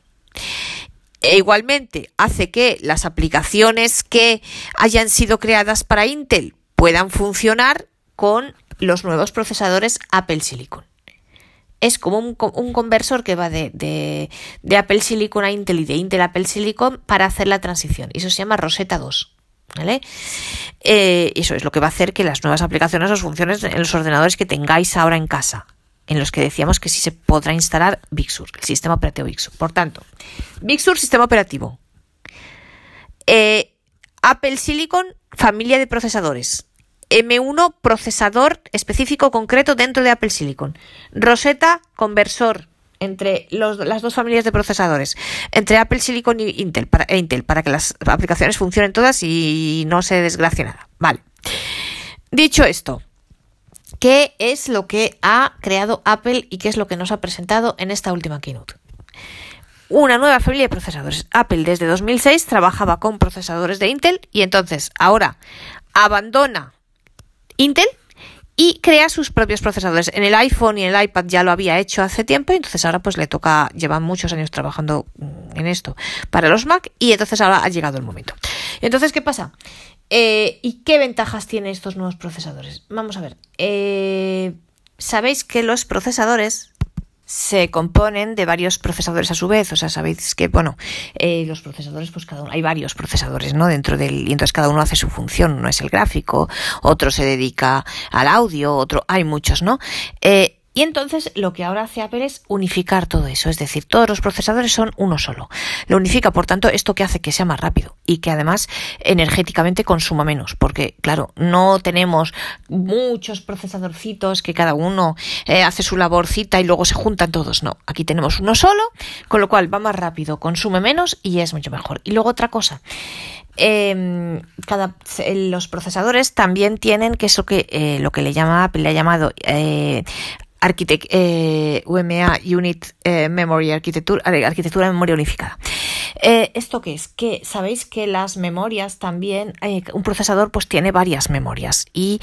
E 1.24 1.38
igualmente 1.38 2.12
hace 2.18 2.52
que 2.52 2.78
las 2.82 3.06
aplicaciones 3.06 4.04
que 4.04 4.42
hayan 4.76 5.10
sido 5.10 5.40
creadas 5.40 5.86
para 5.86 6.06
Intel 6.06 6.54
puedan 6.76 7.10
funcionar 7.10 7.88
con 8.18 8.54
los 8.80 9.06
nuevos 9.06 9.32
procesadores 9.32 10.00
Apple 10.12 10.42
Silicon. 10.42 10.86
Es 11.80 11.98
como 11.98 12.20
un, 12.20 12.36
conversor 12.36 13.24
que 13.24 13.36
va 13.36 13.50
de, 13.50 13.72
de, 14.62 14.78
Apple 14.78 15.02
Silicon 15.02 15.46
a 15.46 15.52
Intel 15.52 15.80
y 15.80 15.86
de 15.86 15.96
Intel 15.96 16.22
a 16.22 16.26
Apple 16.26 16.46
Silicon 16.46 17.02
para 17.06 17.26
hacer 17.26 17.48
la 17.48 17.60
transición. 17.60 18.10
Y 18.14 18.20
eso 18.20 18.30
se 18.30 18.38
llama 18.38 18.58
Rosetta 18.58 18.98
2. 18.98 19.36
¿Vale? 19.76 20.02
Eh, 20.82 21.32
eso 21.36 21.56
es 21.56 21.64
lo 21.64 21.72
que 21.72 21.80
va 21.80 21.88
a 21.88 21.90
hacer 21.90 22.14
que 22.14 22.24
las 22.24 22.44
nuevas 22.44 22.62
aplicaciones 22.62 23.10
os 23.10 23.22
funcionen 23.22 23.58
en 23.64 23.80
los 23.80 23.96
ordenadores 23.96 24.38
que 24.38 24.46
tengáis 24.46 24.96
ahora 24.98 25.18
en 25.18 25.28
casa 25.28 25.66
en 26.08 26.20
los 26.20 26.32
que 26.32 26.42
decíamos 26.42 26.80
que 26.80 26.90
sí 26.90 27.00
se 27.00 27.12
podrá 27.12 27.54
instalar 27.54 28.02
Big 28.12 28.30
Sur, 28.30 28.50
el 28.58 28.64
sistema 28.64 28.96
operativo 28.96 29.28
Big 29.28 29.40
Sur. 29.40 29.54
Por 29.58 29.72
tanto, 29.72 30.04
Big 30.62 30.82
Sur, 30.82 31.00
sistema 31.00 31.24
operativo. 31.24 31.80
Eh, 33.26 33.74
Apple 34.22 34.58
Silicon, 34.58 35.06
familia 35.32 35.78
de 35.78 35.88
procesadores. 35.88 36.68
M1, 37.10 37.76
procesador 37.82 38.62
específico 38.72 39.32
concreto 39.32 39.76
dentro 39.76 40.04
de 40.04 40.10
Apple 40.10 40.30
Silicon. 40.30 40.78
Rosetta, 41.12 41.82
conversor 41.96 42.68
entre 43.00 43.48
las 43.50 44.02
dos 44.02 44.14
familias 44.14 44.46
de 44.46 44.52
procesadores, 44.52 45.18
entre 45.52 45.78
Apple 45.78 46.00
Silicon 46.00 46.40
y 46.40 46.62
Intel 46.62 46.88
para, 46.88 47.04
e 47.04 47.18
Intel, 47.18 47.44
para 47.44 47.62
que 47.62 47.70
las 47.70 47.96
aplicaciones 48.06 48.58
funcionen 48.58 48.94
todas 48.94 49.22
y 49.24 49.84
no 49.88 50.02
se 50.02 50.22
desgracie 50.22 50.64
nada. 50.64 50.88
Vale. 51.00 51.22
Dicho 52.32 52.64
esto, 52.64 53.02
qué 54.00 54.36
es 54.40 54.70
lo 54.70 54.88
que 54.88 55.18
ha 55.22 55.54
creado 55.62 56.02
Apple 56.06 56.48
y 56.50 56.58
qué 56.58 56.70
es 56.70 56.78
lo 56.78 56.88
que 56.88 56.98
nos 56.98 57.12
ha 57.12 57.22
presentado 57.22 57.76
en 57.78 57.92
esta 57.92 58.14
última 58.14 58.40
keynote. 58.42 58.76
Una 59.90 60.18
nueva 60.18 60.40
familia 60.40 60.66
de 60.66 60.70
procesadores. 60.70 61.28
Apple 61.32 61.64
desde 61.64 61.86
2006 61.86 62.46
trabajaba 62.46 63.00
con 63.00 63.20
procesadores 63.20 63.80
de 63.80 63.88
Intel 63.88 64.22
y 64.32 64.42
entonces 64.42 64.92
ahora 64.98 65.38
abandona 65.94 66.74
Intel 67.58 67.88
y 68.56 68.80
crea 68.82 69.10
sus 69.10 69.32
propios 69.32 69.62
procesadores. 69.62 70.12
En 70.14 70.24
el 70.24 70.36
iPhone 70.36 70.78
y 70.78 70.84
el 70.84 71.02
iPad 71.02 71.26
ya 71.28 71.44
lo 71.44 71.52
había 71.52 71.80
hecho 71.80 72.02
hace 72.04 72.24
tiempo 72.24 72.54
entonces 72.54 72.86
ahora 72.86 73.00
pues 73.00 73.18
le 73.18 73.28
toca, 73.28 73.70
llevan 73.76 74.04
muchos 74.04 74.34
años 74.34 74.52
trabajando 74.52 75.06
mm, 75.18 75.58
en 75.58 75.68
esto 75.68 75.96
para 76.30 76.50
los 76.50 76.66
Mac 76.66 76.92
y 77.00 77.12
entonces 77.12 77.42
ahora 77.42 77.64
ha 77.64 77.70
llegado 77.70 77.98
el 77.98 78.04
momento. 78.04 78.34
Entonces, 78.82 79.12
¿qué 79.12 79.22
pasa? 79.22 79.54
Eh, 80.10 80.60
¿Y 80.62 80.84
qué 80.84 80.98
ventajas 80.98 81.48
tienen 81.48 81.72
estos 81.72 81.96
nuevos 81.96 82.16
procesadores? 82.16 82.84
Vamos 82.90 83.18
a 83.18 83.22
ver. 83.22 83.38
Eh, 83.58 84.54
sabéis 84.98 85.44
que 85.44 85.64
los 85.64 85.86
procesadores 85.86 86.73
se 87.34 87.72
componen 87.72 88.36
de 88.36 88.46
varios 88.46 88.78
procesadores 88.78 89.32
a 89.32 89.34
su 89.34 89.48
vez, 89.48 89.72
o 89.72 89.76
sea, 89.76 89.90
sabéis 89.90 90.36
que, 90.36 90.50
bueno, 90.50 90.78
eh, 91.16 91.46
los 91.48 91.62
procesadores, 91.62 92.12
pues 92.12 92.28
cada 92.28 92.44
uno, 92.44 92.52
hay 92.52 92.62
varios 92.62 92.94
procesadores, 92.94 93.56
¿no? 93.56 93.66
Dentro 93.66 93.98
del, 93.98 94.28
y 94.30 94.32
entonces 94.32 94.54
cada 94.54 94.70
uno 94.70 94.82
hace 94.82 94.96
su 94.96 95.10
función, 95.10 95.54
uno 95.54 95.68
es 95.68 95.82
el 95.82 95.90
gráfico, 95.90 96.48
otro 96.84 97.10
se 97.10 97.26
dedica 97.26 97.84
al 98.12 98.28
audio, 98.28 98.76
otro, 98.76 99.04
hay 99.08 99.24
muchos, 99.24 99.64
¿no? 99.64 99.80
Y 100.74 100.82
entonces 100.82 101.32
lo 101.36 101.54
que 101.54 101.64
ahora 101.64 101.84
hace 101.84 102.02
Apple 102.02 102.26
es 102.26 102.42
unificar 102.48 103.06
todo 103.06 103.28
eso, 103.28 103.50
es 103.50 103.60
decir, 103.60 103.86
todos 103.86 104.10
los 104.10 104.22
procesadores 104.22 104.72
son 104.72 104.92
uno 104.98 105.20
solo. 105.20 105.50
Lo 105.88 105.98
unifica, 105.98 106.32
por 106.32 106.46
tanto, 106.46 106.68
esto 106.70 106.96
que 106.96 107.04
hace 107.04 107.22
que 107.22 107.32
sea 107.32 107.46
más 107.46 107.60
rápido 107.60 107.96
y 108.06 108.18
que 108.18 108.32
además 108.32 108.68
energéticamente 109.00 109.84
consuma 109.84 110.24
menos, 110.24 110.56
porque 110.56 110.96
claro, 111.02 111.32
no 111.36 111.80
tenemos 111.80 112.34
muchos 112.70 113.42
procesadorcitos 113.42 114.42
que 114.42 114.54
cada 114.54 114.74
uno 114.74 115.16
eh, 115.46 115.64
hace 115.64 115.84
su 115.84 115.96
laborcita 115.96 116.60
y 116.60 116.64
luego 116.64 116.86
se 116.86 116.96
juntan 116.96 117.32
todos, 117.32 117.62
no, 117.62 117.78
aquí 117.86 118.04
tenemos 118.04 118.40
uno 118.40 118.56
solo, 118.56 118.84
con 119.28 119.42
lo 119.42 119.50
cual 119.50 119.72
va 119.72 119.80
más 119.80 119.96
rápido, 119.96 120.40
consume 120.40 120.82
menos 120.82 121.20
y 121.22 121.40
es 121.40 121.54
mucho 121.54 121.70
mejor. 121.70 122.02
Y 122.04 122.12
luego 122.12 122.30
otra 122.30 122.50
cosa, 122.50 122.82
em, 123.58 124.42
cada, 124.66 124.96
los 125.36 125.68
procesadores 125.68 126.34
también 126.34 126.80
tienen 126.80 127.14
que 127.14 127.28
eso 127.28 127.46
que 127.46 127.68
eh, 127.70 128.00
lo 128.00 128.12
que 128.12 128.24
le 128.24 128.34
llama 128.34 128.64
Apple 128.64 128.82
le 128.82 128.90
ha 128.90 128.94
llamado 128.94 129.34
eh, 129.44 130.04
Architect, 130.64 131.08
eh, 131.10 131.84
UMA 131.86 132.40
Unit 132.46 132.86
eh, 133.04 133.28
Memory 133.28 133.72
Arquitectura, 133.72 134.24
arquitectura 134.26 134.88
de 134.88 134.94
memoria 134.94 135.14
unificada. 135.14 135.60
Eh, 136.22 136.52
¿Esto 136.54 136.80
qué 136.80 136.94
es? 136.94 137.10
Que 137.10 137.42
sabéis 137.44 137.86
que 137.86 138.08
las 138.08 138.38
memorias 138.38 138.98
también, 138.98 139.54
un 139.94 140.04
procesador 140.04 140.52
pues 140.52 140.70
tiene 140.70 140.94
varias 140.94 141.30
memorias 141.30 141.86
y 141.94 142.22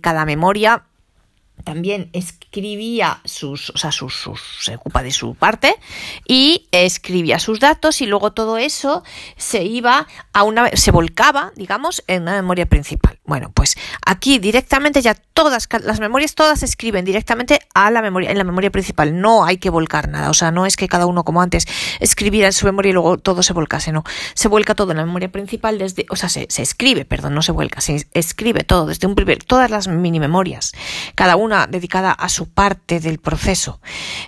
cada 0.00 0.24
memoria 0.24 0.84
también 1.62 2.10
escribía 2.12 3.20
sus, 3.24 3.70
o 3.70 3.78
sea, 3.78 3.92
sus, 3.92 4.28
se 4.60 4.76
ocupa 4.76 5.02
de 5.02 5.10
su 5.10 5.34
parte 5.34 5.74
y 6.26 6.68
escribía 6.72 7.38
sus 7.38 7.60
datos 7.60 8.00
y 8.00 8.06
luego 8.06 8.32
todo 8.32 8.58
eso 8.58 9.02
se 9.36 9.64
iba 9.64 10.06
a 10.32 10.42
una, 10.42 10.68
se 10.74 10.90
volcaba, 10.90 11.52
digamos, 11.56 12.02
en 12.06 12.22
una 12.22 12.34
memoria 12.34 12.66
principal. 12.66 13.18
Bueno, 13.24 13.50
pues 13.54 13.76
aquí 14.04 14.38
directamente 14.38 15.00
ya 15.00 15.14
todas 15.14 15.68
las 15.82 16.00
memorias 16.00 16.34
todas 16.34 16.60
se 16.60 16.66
escriben 16.66 17.04
directamente 17.04 17.60
a 17.74 17.90
la 17.90 18.02
memoria, 18.02 18.30
en 18.30 18.38
la 18.38 18.44
memoria 18.44 18.70
principal. 18.70 19.20
No 19.20 19.44
hay 19.44 19.56
que 19.56 19.70
volcar 19.70 20.08
nada, 20.08 20.30
o 20.30 20.34
sea, 20.34 20.50
no 20.50 20.66
es 20.66 20.76
que 20.76 20.88
cada 20.88 21.06
uno 21.06 21.24
como 21.24 21.40
antes 21.40 21.66
escribiera 22.00 22.48
en 22.48 22.52
su 22.52 22.66
memoria 22.66 22.90
y 22.90 22.92
luego 22.92 23.18
todo 23.18 23.42
se 23.42 23.52
volcase, 23.52 23.92
no. 23.92 24.04
Se 24.34 24.48
vuelca 24.48 24.74
todo 24.74 24.90
en 24.92 24.98
la 24.98 25.06
memoria 25.06 25.30
principal 25.30 25.78
desde, 25.78 26.06
o 26.10 26.16
sea, 26.16 26.28
se, 26.28 26.46
se 26.48 26.62
escribe, 26.62 27.04
perdón, 27.04 27.34
no 27.34 27.42
se 27.42 27.52
vuelca, 27.52 27.80
se 27.80 28.06
escribe 28.12 28.64
todo 28.64 28.86
desde 28.86 29.06
un 29.06 29.14
primer, 29.14 29.42
todas 29.44 29.70
las 29.70 29.88
mini 29.88 30.20
memorias, 30.20 30.72
cada 31.14 31.36
una 31.52 31.66
dedicada 31.66 32.12
a 32.12 32.28
su 32.28 32.48
parte 32.48 32.98
del 32.98 33.18
proceso. 33.18 33.80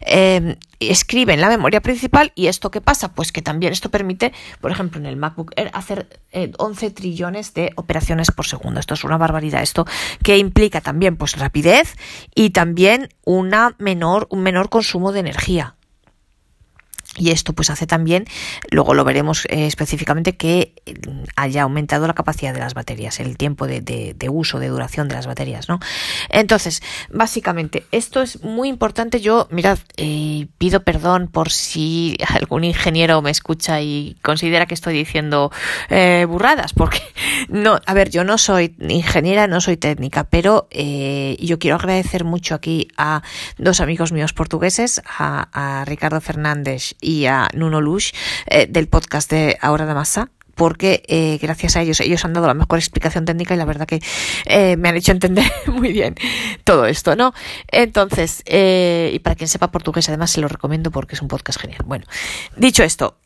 Eh, 0.02 0.56
escribe 0.78 1.32
en 1.32 1.40
la 1.40 1.48
memoria 1.48 1.80
principal 1.80 2.32
y 2.34 2.48
esto 2.48 2.70
qué 2.70 2.80
pasa? 2.80 3.14
Pues 3.14 3.32
que 3.32 3.40
también 3.40 3.72
esto 3.72 3.90
permite, 3.90 4.32
por 4.60 4.70
ejemplo, 4.70 5.00
en 5.00 5.06
el 5.06 5.16
MacBook 5.16 5.52
Air 5.56 5.70
hacer 5.72 6.20
11 6.58 6.86
eh, 6.86 6.90
trillones 6.90 7.54
de 7.54 7.72
operaciones 7.76 8.30
por 8.30 8.46
segundo. 8.46 8.80
Esto 8.80 8.94
es 8.94 9.04
una 9.04 9.16
barbaridad. 9.16 9.62
Esto 9.62 9.86
que 10.22 10.36
implica 10.36 10.80
también 10.80 11.16
pues 11.16 11.38
rapidez 11.38 11.96
y 12.34 12.50
también 12.50 13.08
una 13.24 13.74
menor, 13.78 14.26
un 14.30 14.42
menor 14.42 14.68
consumo 14.68 15.12
de 15.12 15.20
energía. 15.20 15.76
Y 17.16 17.30
esto 17.30 17.52
pues 17.52 17.70
hace 17.70 17.86
también, 17.86 18.26
luego 18.70 18.92
lo 18.94 19.04
veremos 19.04 19.46
eh, 19.46 19.66
específicamente, 19.66 20.36
que 20.36 20.74
mm, 20.86 21.24
haya 21.36 21.62
aumentado 21.62 22.08
la 22.08 22.14
capacidad 22.14 22.52
de 22.52 22.58
las 22.58 22.74
baterías, 22.74 23.20
el 23.20 23.36
tiempo 23.36 23.66
de, 23.68 24.14
uso, 24.28 24.58
de 24.58 24.68
duración 24.68 25.06
de 25.06 25.14
las 25.14 25.26
baterías, 25.26 25.68
¿no? 25.68 25.78
Entonces, 26.28 26.82
básicamente, 27.12 27.84
esto 27.92 28.20
es 28.20 28.42
muy 28.42 28.68
importante. 28.68 29.20
Yo, 29.20 29.46
mirad, 29.52 29.78
eh, 29.96 30.48
pido 30.58 30.82
perdón 30.82 31.28
por 31.28 31.50
si 31.50 32.16
algún 32.28 32.64
ingeniero 32.64 33.22
me 33.22 33.30
escucha 33.30 33.80
y 33.80 34.16
considera 34.22 34.66
que 34.66 34.74
estoy 34.74 34.94
diciendo 34.94 35.52
eh, 35.90 36.26
burradas, 36.28 36.72
porque 36.72 37.00
no, 37.48 37.78
a 37.86 37.94
ver, 37.94 38.10
yo 38.10 38.24
no 38.24 38.38
soy 38.38 38.74
ingeniera, 38.80 39.46
no 39.46 39.60
soy 39.60 39.76
técnica, 39.76 40.24
pero 40.24 40.68
yo 40.70 41.58
quiero 41.58 41.76
agradecer 41.76 42.24
mucho 42.24 42.54
aquí 42.54 42.88
a 42.96 43.22
dos 43.58 43.80
amigos 43.80 44.10
míos 44.10 44.32
portugueses, 44.32 45.00
a, 45.06 45.48
a 45.52 45.84
Ricardo 45.84 46.20
Fernández 46.20 46.94
y 47.04 47.26
a 47.26 47.48
Nuno 47.54 47.80
Lush 47.80 48.12
eh, 48.46 48.66
del 48.68 48.88
podcast 48.88 49.30
de 49.30 49.58
Ahora 49.60 49.86
de 49.86 49.94
Masa 49.94 50.30
porque 50.54 51.02
eh, 51.08 51.38
gracias 51.42 51.74
a 51.74 51.82
ellos 51.82 52.00
ellos 52.00 52.24
han 52.24 52.32
dado 52.32 52.46
la 52.46 52.54
mejor 52.54 52.78
explicación 52.78 53.24
técnica 53.24 53.54
y 53.54 53.56
la 53.56 53.64
verdad 53.64 53.86
que 53.86 54.00
eh, 54.44 54.76
me 54.76 54.88
han 54.88 54.96
hecho 54.96 55.10
entender 55.10 55.44
muy 55.66 55.92
bien 55.92 56.14
todo 56.62 56.86
esto, 56.86 57.16
¿no? 57.16 57.34
Entonces, 57.66 58.44
y 58.46 59.18
para 59.18 59.34
quien 59.34 59.48
sepa 59.48 59.72
portugués, 59.72 60.08
además 60.08 60.30
se 60.30 60.40
lo 60.40 60.46
recomiendo 60.46 60.92
porque 60.92 61.16
es 61.16 61.22
un 61.22 61.26
podcast 61.26 61.60
genial. 61.60 61.82
Bueno, 61.84 62.06
dicho 62.56 62.84
esto, 62.84 63.18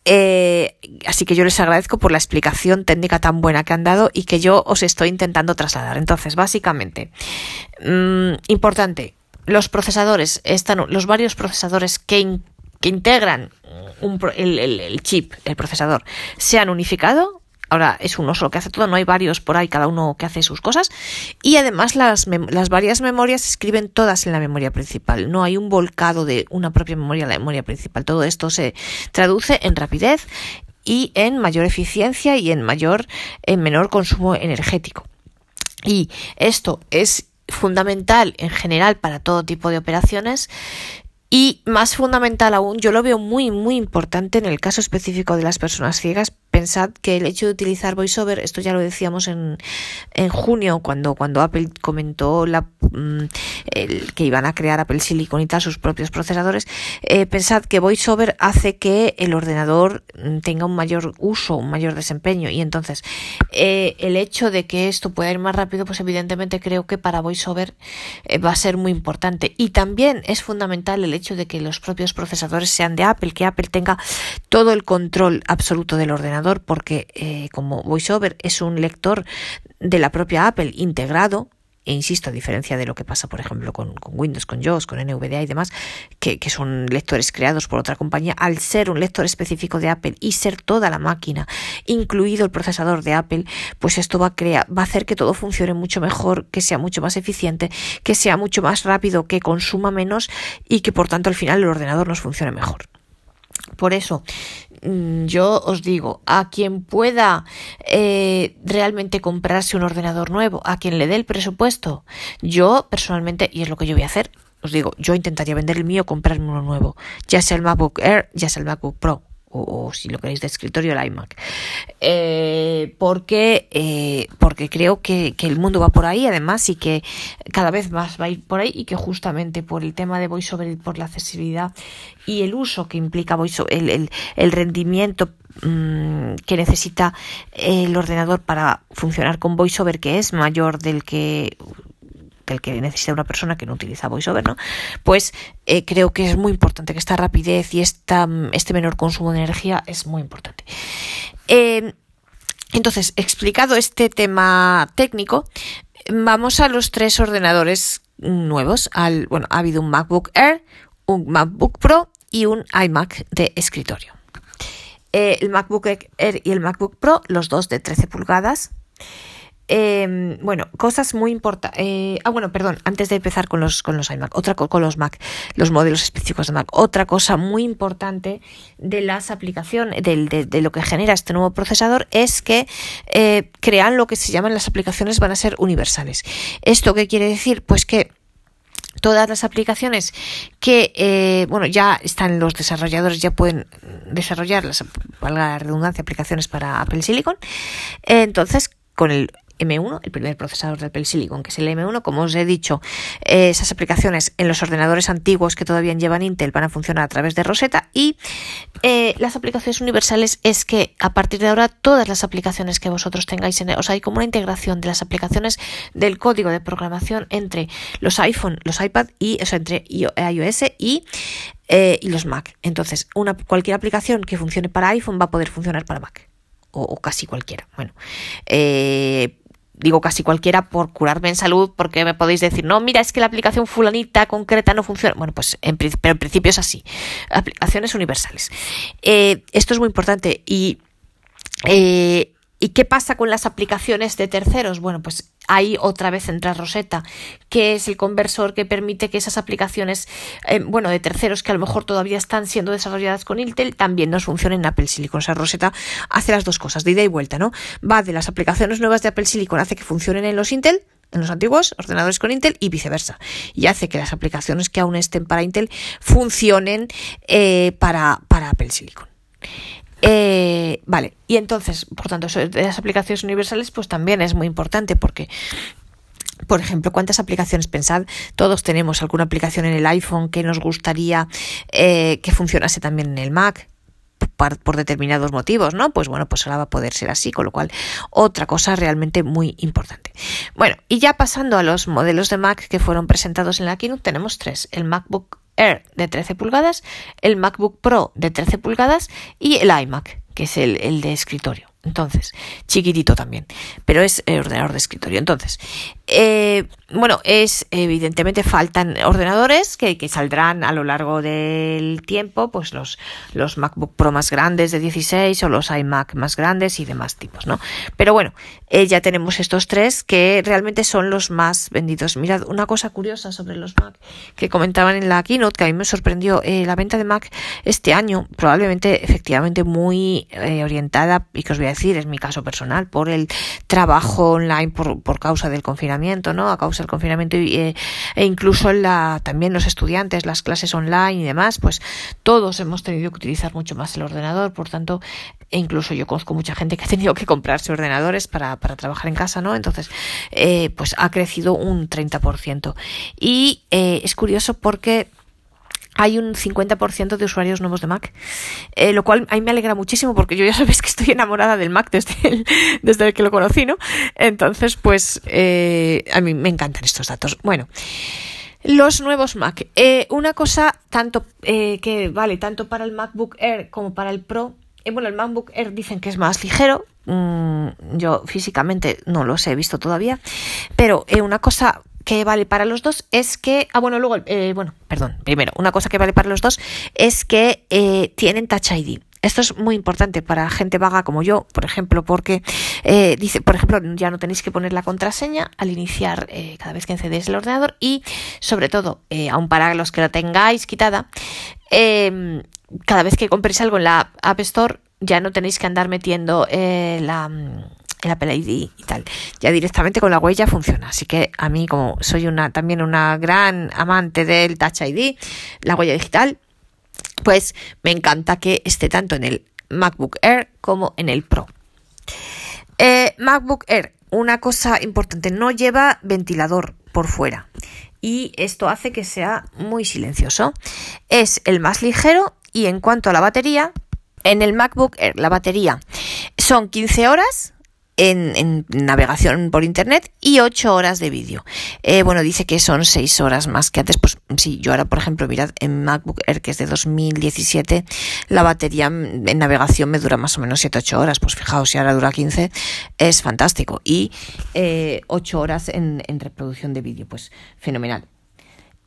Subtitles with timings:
[1.05, 4.25] así que yo les agradezco por la explicación técnica tan buena que han dado y
[4.25, 5.99] que yo os estoy intentando trasladar.
[5.99, 7.11] Entonces, básicamente,
[7.85, 9.13] mm, importante,
[9.45, 12.41] los procesadores, están, los varios procesadores que
[12.81, 13.51] que integran
[14.37, 16.05] el, chip, el procesador,
[16.37, 17.43] se han unificado.
[17.71, 20.25] Ahora es uno solo que hace todo, no hay varios por ahí, cada uno que
[20.25, 20.89] hace sus cosas.
[21.43, 25.31] Y además las, las varias memorias se escriben todas en la memoria principal.
[25.31, 28.07] No hay un volcado de una propia memoria a la memoria principal.
[28.07, 28.75] Todo esto se
[29.13, 30.27] traduce en rapidez
[30.89, 33.07] y en mayor eficiencia y en mayor,
[33.43, 35.05] en menor consumo energético.
[35.85, 40.49] Y esto es fundamental en general para todo tipo de operaciones
[41.31, 45.43] y más fundamental aún, yo lo veo muy, muy importante en el caso específico de
[45.43, 49.59] las personas ciegas, pensad que el hecho de utilizar VoiceOver, esto ya lo decíamos en,
[50.15, 53.25] en junio, cuando, cuando Apple comentó la, mm,
[53.71, 56.67] el, que iban a crear Apple Silicon y tal, sus propios procesadores,
[57.03, 61.95] eh, pensad que VoiceOver hace que el ordenador mm, tenga un mayor uso, un mayor
[61.95, 62.49] desempeño.
[62.51, 63.03] Y entonces,
[63.53, 67.21] eh, el hecho de que esto pueda ir más rápido, pues evidentemente creo que para
[67.21, 67.75] VoiceOver
[68.25, 69.55] eh, va a ser muy importante.
[69.59, 73.45] Y también es fundamental el hecho de que los propios procesadores sean de Apple, que
[73.45, 73.99] Apple tenga
[74.49, 79.25] todo el control absoluto del ordenador porque eh, como VoiceOver es un lector
[79.81, 81.49] de la propia Apple integrado,
[81.89, 84.99] e insisto, a diferencia de lo que pasa, por ejemplo, con, Windows, con JAWS, con
[84.99, 85.73] NVDA y demás,
[86.21, 90.33] que, son lectores creados por otra compañía, al ser un lector específico de Apple y
[90.33, 91.49] ser toda la máquina,
[91.87, 93.47] incluido el procesador de Apple,
[93.79, 96.77] pues esto va a crear, va a hacer que todo funcione mucho mejor, que sea
[96.77, 97.71] mucho más eficiente,
[98.03, 100.29] que sea mucho más rápido, que consuma menos
[100.69, 102.83] y que por tanto al final el ordenador nos funcione mejor.
[103.77, 104.23] Por eso,
[104.83, 107.45] mm, yo os digo, a quien pueda
[107.87, 112.05] eh, realmente comprarse un ordenador nuevo, a quien le dé el presupuesto,
[112.43, 114.31] yo personalmente, y es lo que yo voy a hacer,
[114.63, 116.97] os digo, yo intentaría vender el mío, comprarme uno nuevo,
[117.29, 120.47] ya sea el MacBook Air, ya sea el MacBook Pro o, si lo queréis de
[120.47, 121.37] escritorio el iMac.
[122.01, 127.03] Eh, porque eh, porque creo que, el mundo va por ahí además y que
[127.53, 130.29] cada vez más va a ir por ahí y que justamente por el tema de
[130.29, 131.73] VoiceOver y por la accesibilidad
[132.27, 135.31] y el uso que implica VoiceOver el, el, rendimiento
[135.63, 137.15] mm, que necesita
[137.53, 141.57] el ordenador para funcionar con VoiceOver que es mayor del que
[142.55, 144.57] el que necesita una persona que no utiliza VoiceOver, ¿no?
[145.03, 145.33] Pues
[145.67, 149.39] eh, creo que es muy importante que esta rapidez y esta, este menor consumo de
[149.39, 150.65] energía es muy importante.
[151.49, 151.93] Em,
[152.73, 155.49] entonces, explicado este tema técnico,
[156.13, 158.91] vamos a los tres ordenadores nuevos.
[159.29, 160.65] Bueno, ha habido un MacBook Air,
[161.07, 164.13] un MacBook Pro y un iMac de escritorio.
[165.13, 168.71] Eh, el MacBook Air y el MacBook Pro, los dos de 13 pulgadas.
[169.69, 171.79] Em, bueno, cosas muy importantes.
[171.85, 174.97] Eh, ah, bueno, perdón, antes de empezar con los, con los iMac, otra con los
[174.97, 175.21] Mac,
[175.57, 178.41] los modelos específicos de Mac, otra cosa muy importante
[178.79, 182.67] de las aplicaciones, de, lo que genera este nuevo procesador es que
[183.13, 186.25] eh, crean lo que se llaman las aplicaciones van a ser universales.
[186.63, 187.63] ¿Esto qué quiere decir?
[187.63, 188.11] Pues que
[189.03, 190.15] todas las aplicaciones
[190.61, 193.67] que eh, bueno ya están los desarrolladores ya pueden
[194.11, 194.83] desarrollar las
[195.21, 197.37] valga la redundancia aplicaciones para Apple Silicon
[198.03, 202.03] entonces con el M1, el primer procesador del Apple Silicon, que es el M1.
[202.03, 202.81] Como os he dicho,
[203.25, 207.09] eh, esas aplicaciones en los ordenadores antiguos que todavía llevan Intel van a funcionar a
[207.09, 208.17] través de Rosetta y
[208.83, 213.27] eh, las aplicaciones universales es que a partir de ahora todas las aplicaciones que vosotros
[213.27, 215.59] tengáis, en, o sea, hay como una integración de las aplicaciones
[215.95, 217.69] del código de programación entre
[218.01, 221.05] los iPhone, los iPad y, o sea, entre iOS y
[221.69, 222.57] eh, los Mac.
[222.63, 226.29] Entonces, una, cualquier aplicación que funcione para iPhone va a poder funcionar para Mac.
[226.71, 227.67] O, casi cualquiera.
[227.77, 227.93] Bueno,
[228.47, 229.41] eh,
[229.79, 233.21] digo casi cualquiera por curarme en salud, porque me podéis decir, no, mira, es que
[233.21, 235.15] la aplicación fulanita concreta no funciona.
[235.17, 236.85] Bueno, pues en, pero en principio es así.
[237.31, 238.51] Aplicaciones universales.
[239.03, 240.79] Eh, esto es muy importante y
[242.61, 244.81] ¿Y qué pasa con las aplicaciones de terceros?
[244.81, 247.05] Bueno, pues ahí otra vez entra Rosetta,
[247.49, 250.09] que es el conversor que permite que esas aplicaciones,
[250.47, 254.11] eh, bueno, de terceros que a lo mejor todavía están siendo desarrolladas con Intel, también
[254.11, 255.19] nos funcionen en Apple Silicon.
[255.19, 255.73] O sea, Rosetta
[256.11, 257.53] hace las dos cosas, de ida y vuelta, ¿no?
[257.89, 261.21] Va de las aplicaciones nuevas de Apple Silicon, hace que funcionen en los Intel, en
[261.21, 263.19] los antiguos ordenadores con Intel y viceversa.
[263.55, 266.89] Y hace que las aplicaciones que aún estén para Intel funcionen
[267.27, 269.09] eh, para, para Apple Silicon.
[270.03, 274.47] Eh, vale, y entonces, por tanto, eso de las aplicaciones universales, pues también es muy
[274.47, 275.29] importante porque
[276.47, 277.67] por ejemplo, ¿cuántas aplicaciones?
[277.67, 278.05] Pensad,
[278.37, 281.29] todos tenemos alguna aplicación en el iPhone que nos gustaría
[281.73, 283.69] eh, que funcionase también en el Mac.
[284.37, 285.91] Por, por, determinados motivos, ¿no?
[285.91, 287.71] Pues bueno, pues ahora va a poder ser así, con lo cual
[288.11, 290.13] otra cosa realmente muy importante.
[290.57, 294.03] Bueno, y ya pasando a los modelos de Mac que fueron presentados en la keynote,
[294.03, 296.83] tenemos tres, el MacBook Air de 13 pulgadas,
[297.21, 301.69] el MacBook Pro de 13 pulgadas y el iMac, que es el, el de escritorio.
[301.85, 302.33] Entonces,
[302.67, 303.47] chiquitito también,
[303.85, 305.19] pero es el ordenador de escritorio.
[305.19, 305.59] Entonces,
[306.09, 312.99] eh, bueno, es evidentemente faltan ordenadores que, saldrán a lo largo del tiempo, pues los,
[313.35, 317.47] los MacBook Pro más grandes de 16 o los iMac más grandes y demás tipos,
[317.47, 317.61] ¿no?
[317.97, 318.33] Pero bueno,
[318.71, 322.17] eh, ya tenemos estos tres que realmente son los más vendidos.
[322.17, 323.99] Mirad, una cosa curiosa sobre los Mac
[324.35, 327.31] que comentaban en la keynote que a mí me sorprendió, eh, la venta de Mac
[327.65, 330.27] este año probablemente efectivamente muy
[330.65, 333.29] orientada y que os voy a decir, es mi caso personal, por el
[333.67, 336.51] trabajo online por, por causa del confinamiento ¿no?
[336.51, 337.75] A causa del confinamiento eh,
[338.15, 338.71] e incluso
[339.23, 341.81] también los estudiantes, las clases online y demás, pues
[342.23, 345.01] todos hemos tenido que utilizar mucho más el ordenador, por tanto,
[345.51, 349.09] e incluso yo conozco mucha gente que ha tenido que comprarse ordenadores para, para trabajar
[349.09, 349.55] en casa, ¿no?
[349.55, 349.91] Entonces,
[350.31, 352.75] eh, pues ha crecido un 30%.
[353.19, 355.09] Y eh, es curioso porque
[355.99, 358.13] hay un 50% de usuarios nuevos de Mac,
[358.77, 361.57] eh, lo cual a mí me alegra muchísimo porque yo ya sabes que estoy enamorada
[361.57, 362.47] del Mac desde el,
[362.83, 363.77] desde que lo conocí, ¿no?
[364.15, 367.37] Entonces, pues eh, a mí me encantan estos datos.
[367.43, 367.69] Bueno.
[368.65, 369.69] Los nuevos Mac.
[369.77, 374.55] Eh, una cosa tanto que vale tanto para el MacBook Air como para el Pro.
[374.93, 376.85] bueno, el MacBook Air dicen que es más ligero.
[377.07, 380.19] Mm, yo físicamente no los he visto todavía.
[380.75, 384.73] Pero una cosa que vale para los dos es que, ah, bueno, luego, eh, bueno,
[384.89, 386.59] perdón, primero, una cosa que vale para los dos
[386.95, 389.01] es que eh, tienen Touch ID.
[389.21, 392.43] Esto es muy importante para gente vaga como yo, por ejemplo, porque
[392.83, 396.87] eh, dice, por ejemplo, ya no tenéis que poner la contraseña al iniciar cada vez
[396.87, 398.03] que encendéis el ordenador y,
[398.41, 401.09] sobre todo, aún para los que la tengáis quitada,
[401.71, 402.43] em,
[402.87, 406.47] cada vez que compréis algo en la App Store ya no tenéis que andar metiendo
[406.51, 407.29] la
[408.03, 409.05] el Apple ID y tal.
[409.41, 410.89] Ya directamente con la huella funciona.
[410.89, 415.17] Así que a mí, como soy una también una gran amante del Touch ID,
[415.63, 416.39] la huella digital,
[417.25, 421.47] pues me encanta que esté tanto en el MacBook Air como en el Pro.
[422.79, 427.49] Eh, MacBook Air, una cosa importante, no lleva ventilador por fuera.
[428.01, 430.55] Y esto hace que sea muy silencioso.
[431.09, 433.73] Es el más ligero y en cuanto a la batería,
[434.25, 435.81] en el MacBook Air la batería
[436.37, 437.55] son 15 horas
[437.99, 441.45] en, navegación por internet y 8 horas de vídeo.
[441.83, 443.99] Eh, bueno, dice que son 6 horas más que antes.
[443.99, 447.85] Pues sí, yo ahora, por ejemplo, mirad, en MacBook Air, que es de 2017,
[448.29, 451.21] la batería en navegación me dura más o menos 7-8 horas.
[451.21, 452.51] Pues fijaos, si ahora dura 15,
[452.97, 453.81] es fantástico.
[453.85, 454.13] Y
[454.55, 458.05] eh, 8 horas en, en reproducción de vídeo, pues fenomenal.